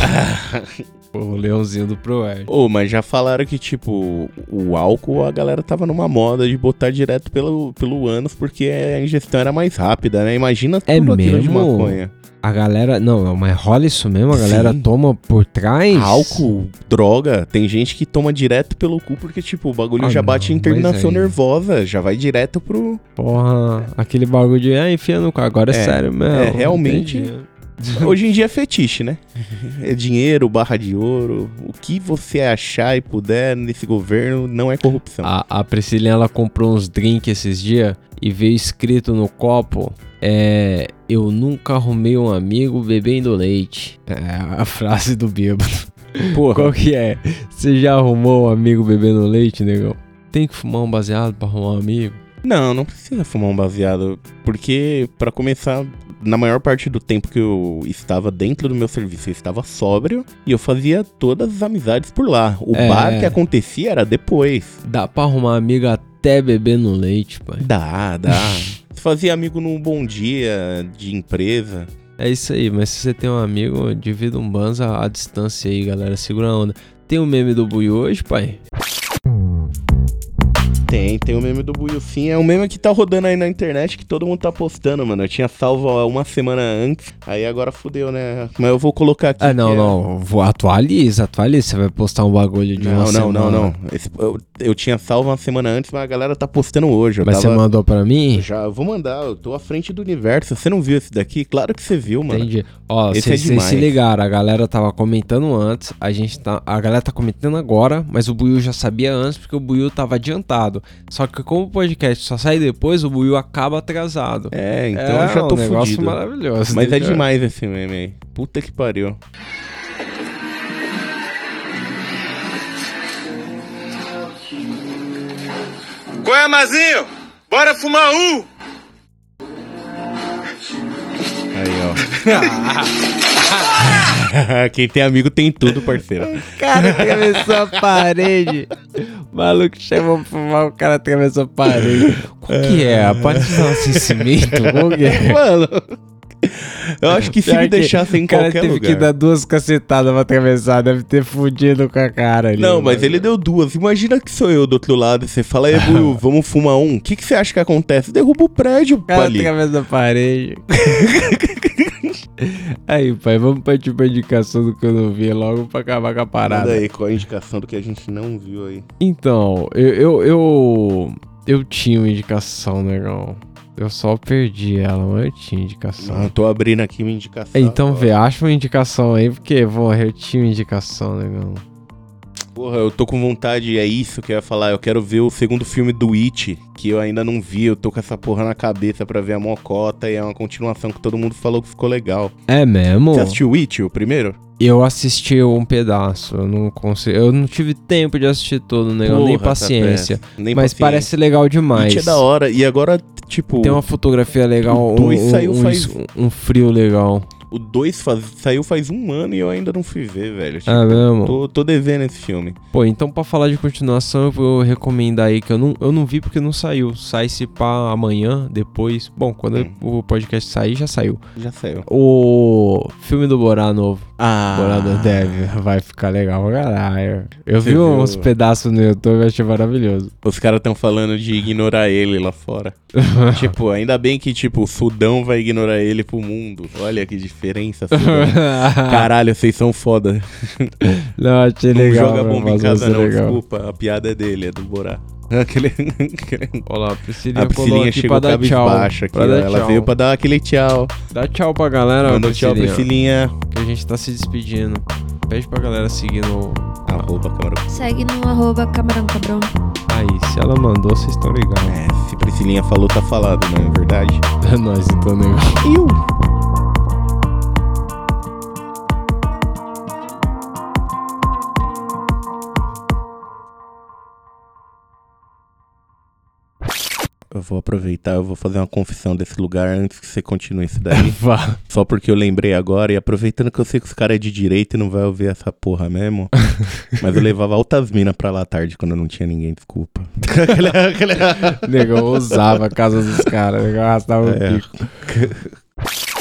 [1.17, 2.45] O leãozinho do Proerd.
[2.47, 6.91] Ô, mas já falaram que, tipo, o álcool a galera tava numa moda de botar
[6.91, 10.35] direto pelo, pelo ânus porque a ingestão era mais rápida, né?
[10.35, 11.53] Imagina tudo É aquilo de mesmo?
[11.79, 12.11] maconha.
[12.43, 13.01] A galera.
[13.01, 14.33] Não, mas rola isso mesmo?
[14.33, 14.79] A galera Sim.
[14.81, 15.97] toma por trás?
[16.01, 20.21] Álcool, droga, tem gente que toma direto pelo cu porque, tipo, o bagulho Ah, já
[20.21, 23.01] não, bate em terminação nervosa, já vai direto pro.
[23.17, 24.75] Porra, aquele bagulho de.
[24.75, 25.41] Ah, enfia no cu.
[25.41, 26.35] Agora é, É, sério mesmo.
[26.35, 27.35] é, realmente- entendi.
[28.05, 29.19] Hoje em dia é fetiche, né?
[29.83, 31.51] É dinheiro, barra de ouro.
[31.67, 35.25] O que você achar e puder nesse governo não é corrupção.
[35.25, 40.89] A, a Priscilinha, ela comprou uns drinks esses dias e veio escrito no copo: É.
[41.09, 44.01] Eu nunca arrumei um amigo bebendo leite.
[44.09, 45.71] É a frase do bêbado.
[46.35, 46.55] Porra.
[46.55, 47.17] Qual que é?
[47.49, 49.95] Você já arrumou um amigo bebendo leite, negão?
[50.33, 52.15] Tem que fumar um baseado pra arrumar um amigo?
[52.47, 54.19] Não, não precisa fumar um baseado.
[54.45, 55.85] Porque, pra começar,
[56.23, 60.25] na maior parte do tempo que eu estava dentro do meu serviço, eu estava sóbrio
[60.47, 62.57] e eu fazia todas as amizades por lá.
[62.61, 62.89] O É.
[62.89, 64.79] bar que acontecia era depois.
[64.87, 67.59] Dá pra arrumar amigo até bebendo leite, pai.
[67.63, 68.31] Dá, dá.
[68.95, 71.87] Fazia amigo num bom dia de empresa.
[72.19, 75.85] É isso aí, mas se você tem um amigo, divida um banza à distância aí,
[75.85, 76.17] galera.
[76.17, 76.75] Segura a onda.
[77.09, 78.59] Tem o meme do Bui hoje, pai?
[80.87, 82.29] Tem, tem o meme do Buiu sim.
[82.29, 85.25] É um meme que tá rodando aí na internet que todo mundo tá postando, mano.
[85.25, 88.49] Eu tinha salvo uma semana antes, aí agora fudeu, né?
[88.59, 89.45] Mas eu vou colocar aqui.
[89.45, 90.19] Ah, não, é- não.
[90.19, 91.67] Vou, atualiza, atualiza.
[91.69, 93.41] Você vai postar um bagulho de uma Não, não, semana.
[93.41, 93.75] não, não.
[93.93, 97.23] Esse- eu, eu tinha salvo uma semana antes, mas a galera tá postando hoje.
[97.25, 98.41] Mas tava, você mandou pra mim?
[98.41, 100.55] Já, eu vou mandar, eu tô à frente do universo.
[100.55, 101.45] Você não viu esse daqui?
[101.45, 102.41] Claro que você viu, mano.
[102.41, 102.65] Entendi.
[102.89, 106.63] Ó, vocês é se ligaram, a galera tava comentando antes, a gente tá.
[106.65, 110.15] A galera tá comentando agora, mas o Buiu já sabia antes, porque o Buiu tava
[110.15, 110.76] adiantado.
[111.11, 114.49] Só que como o podcast só sai depois, o Buiu acaba atrasado.
[114.53, 116.05] É, então é eu já tô um negócio fudido.
[116.05, 116.75] maravilhoso.
[116.75, 118.15] Mas é demais esse meme aí.
[118.35, 119.17] Puta que pariu.
[126.25, 127.07] Qual é, Mazinho?
[127.49, 128.56] Bora fumar um!
[131.57, 131.95] Aí, ó.
[134.73, 136.25] Quem tem amigo tem tudo, parceiro.
[136.25, 138.69] O cara atravessou a parede.
[139.33, 142.17] O maluco chamou pra fumar, o cara atravessou a parede.
[142.41, 143.07] Qual que é?
[143.07, 144.63] A parte do nascimento?
[144.73, 145.33] Qual que é?
[145.33, 145.69] Mano,
[147.03, 148.89] eu acho que se Pior me que deixassem em O cara qualquer teve lugar.
[148.89, 152.61] que dar duas cacetadas pra atravessar, deve ter fudido com a cara ali.
[152.63, 153.75] Não, mas ele deu duas.
[153.75, 155.25] Imagina que sou eu do outro lado.
[155.25, 156.97] e Você fala, aí, Buiu, vamos fumar um.
[156.97, 158.13] O que, que você acha que acontece?
[158.13, 159.41] Derruba o prédio, O cara ali.
[159.41, 160.55] atravessa a parede.
[162.87, 166.21] Aí, pai, vamos partir pra indicação do que eu não vi logo pra acabar com
[166.21, 166.67] a parada.
[166.67, 168.85] Manda aí, qual a indicação do que a gente não viu aí?
[169.01, 171.15] Então, eu, eu, eu,
[171.47, 173.35] eu tinha uma indicação, negão.
[173.77, 176.17] Eu só perdi ela, mas eu tinha indicação.
[176.17, 177.61] Não, eu tô abrindo aqui uma indicação.
[177.61, 178.01] então, agora.
[178.01, 181.55] vê, acha uma indicação aí, porque, porra, eu tinha uma indicação, negão.
[182.57, 184.71] Porra, eu tô com vontade, é isso que eu ia falar.
[184.71, 187.65] Eu quero ver o segundo filme do It, que eu ainda não vi.
[187.67, 190.91] Eu tô com essa porra na cabeça pra ver a mocota e é uma continuação
[190.91, 192.33] que todo mundo falou que ficou legal.
[192.49, 193.13] É mesmo?
[193.13, 194.35] Você assistiu o It, o primeiro?
[194.59, 199.23] Eu assisti um pedaço, eu não consigo, eu não tive tempo de assistir todo, negão,
[199.27, 200.17] nem Porra, paciência.
[200.17, 200.43] Tapete.
[200.43, 200.87] Nem Mas paciência.
[200.87, 201.95] parece legal demais.
[201.95, 202.49] It é da hora.
[202.49, 202.99] E agora,
[203.29, 205.87] tipo, Tem uma fotografia legal, um, um- saiu faz-
[206.17, 207.23] um frio legal.
[207.51, 208.05] O 2
[208.37, 210.59] saiu faz um ano e eu ainda não fui ver, velho.
[210.59, 211.25] Tipo, É mesmo?
[211.27, 212.55] tô, tô devendo esse filme.
[212.73, 216.05] Pô, então pra falar de continuação, eu vou recomendar aí que eu não, eu não
[216.07, 216.95] vi porque não saiu.
[216.97, 219.11] Sai se pá amanhã, depois.
[219.17, 219.71] Bom, quando Hum.
[219.81, 221.19] o podcast sair, já saiu.
[221.37, 221.83] Já saiu.
[221.89, 224.01] O filme do Borá novo.
[224.19, 224.57] Ah.
[224.59, 225.29] Borá do Dev.
[225.63, 227.25] Vai ficar legal pra caralho.
[227.45, 227.89] Eu Você vi viu?
[227.89, 230.11] uns pedaços no YouTube e achei maravilhoso.
[230.25, 232.73] Os caras tão falando de ignorar ele lá fora.
[233.39, 236.65] tipo, ainda bem que, tipo, o Sudão vai ignorar ele pro mundo.
[236.81, 238.01] Olha que diferença, Sudão.
[238.91, 240.21] Caralho, vocês são foda.
[241.19, 242.09] não, achei Não legal.
[242.09, 243.01] joga mas bomba em casa, não.
[243.01, 243.25] legal.
[243.25, 244.99] Desculpa, a piada é dele, é do Borá.
[245.29, 245.67] Aquele...
[245.69, 248.69] aquele- Olha lá, a Priscilinha, A Priscilinha chegou pra dar tchau.
[248.69, 249.67] aqui, pra dar Ela tchau.
[249.67, 250.87] veio pra dar aquele tchau.
[251.13, 253.29] Dá tchau pra galera, Mandou tchau, Priscilinha.
[253.29, 253.51] Priscilinha.
[253.51, 254.81] Que a gente tá se despedindo.
[255.29, 256.55] Pede pra galera seguir no.
[256.89, 257.61] Arroba câmera.
[257.69, 259.41] Segue no arroba camarão cabrão.
[259.93, 261.69] Aí, se ela mandou, vocês estão ligados.
[261.71, 264.21] É, se Priscilinha falou, tá falado, não é verdade?
[264.53, 265.35] É nóis, então, nego.
[265.75, 266.26] Iu.
[277.37, 280.81] Eu vou aproveitar, eu vou fazer uma confissão desse lugar antes que você continue isso
[280.81, 281.11] daí.
[281.21, 281.57] Vá.
[281.69, 284.31] Só porque eu lembrei agora, e aproveitando que eu sei que os caras é de
[284.33, 286.29] direita e não vai ouvir essa porra mesmo.
[287.03, 290.01] mas eu levava altas minas pra lá tarde quando não tinha ninguém, desculpa.
[291.69, 294.53] Negão usava a casa dos caras, arrastava o É.
[294.55, 296.16] pico.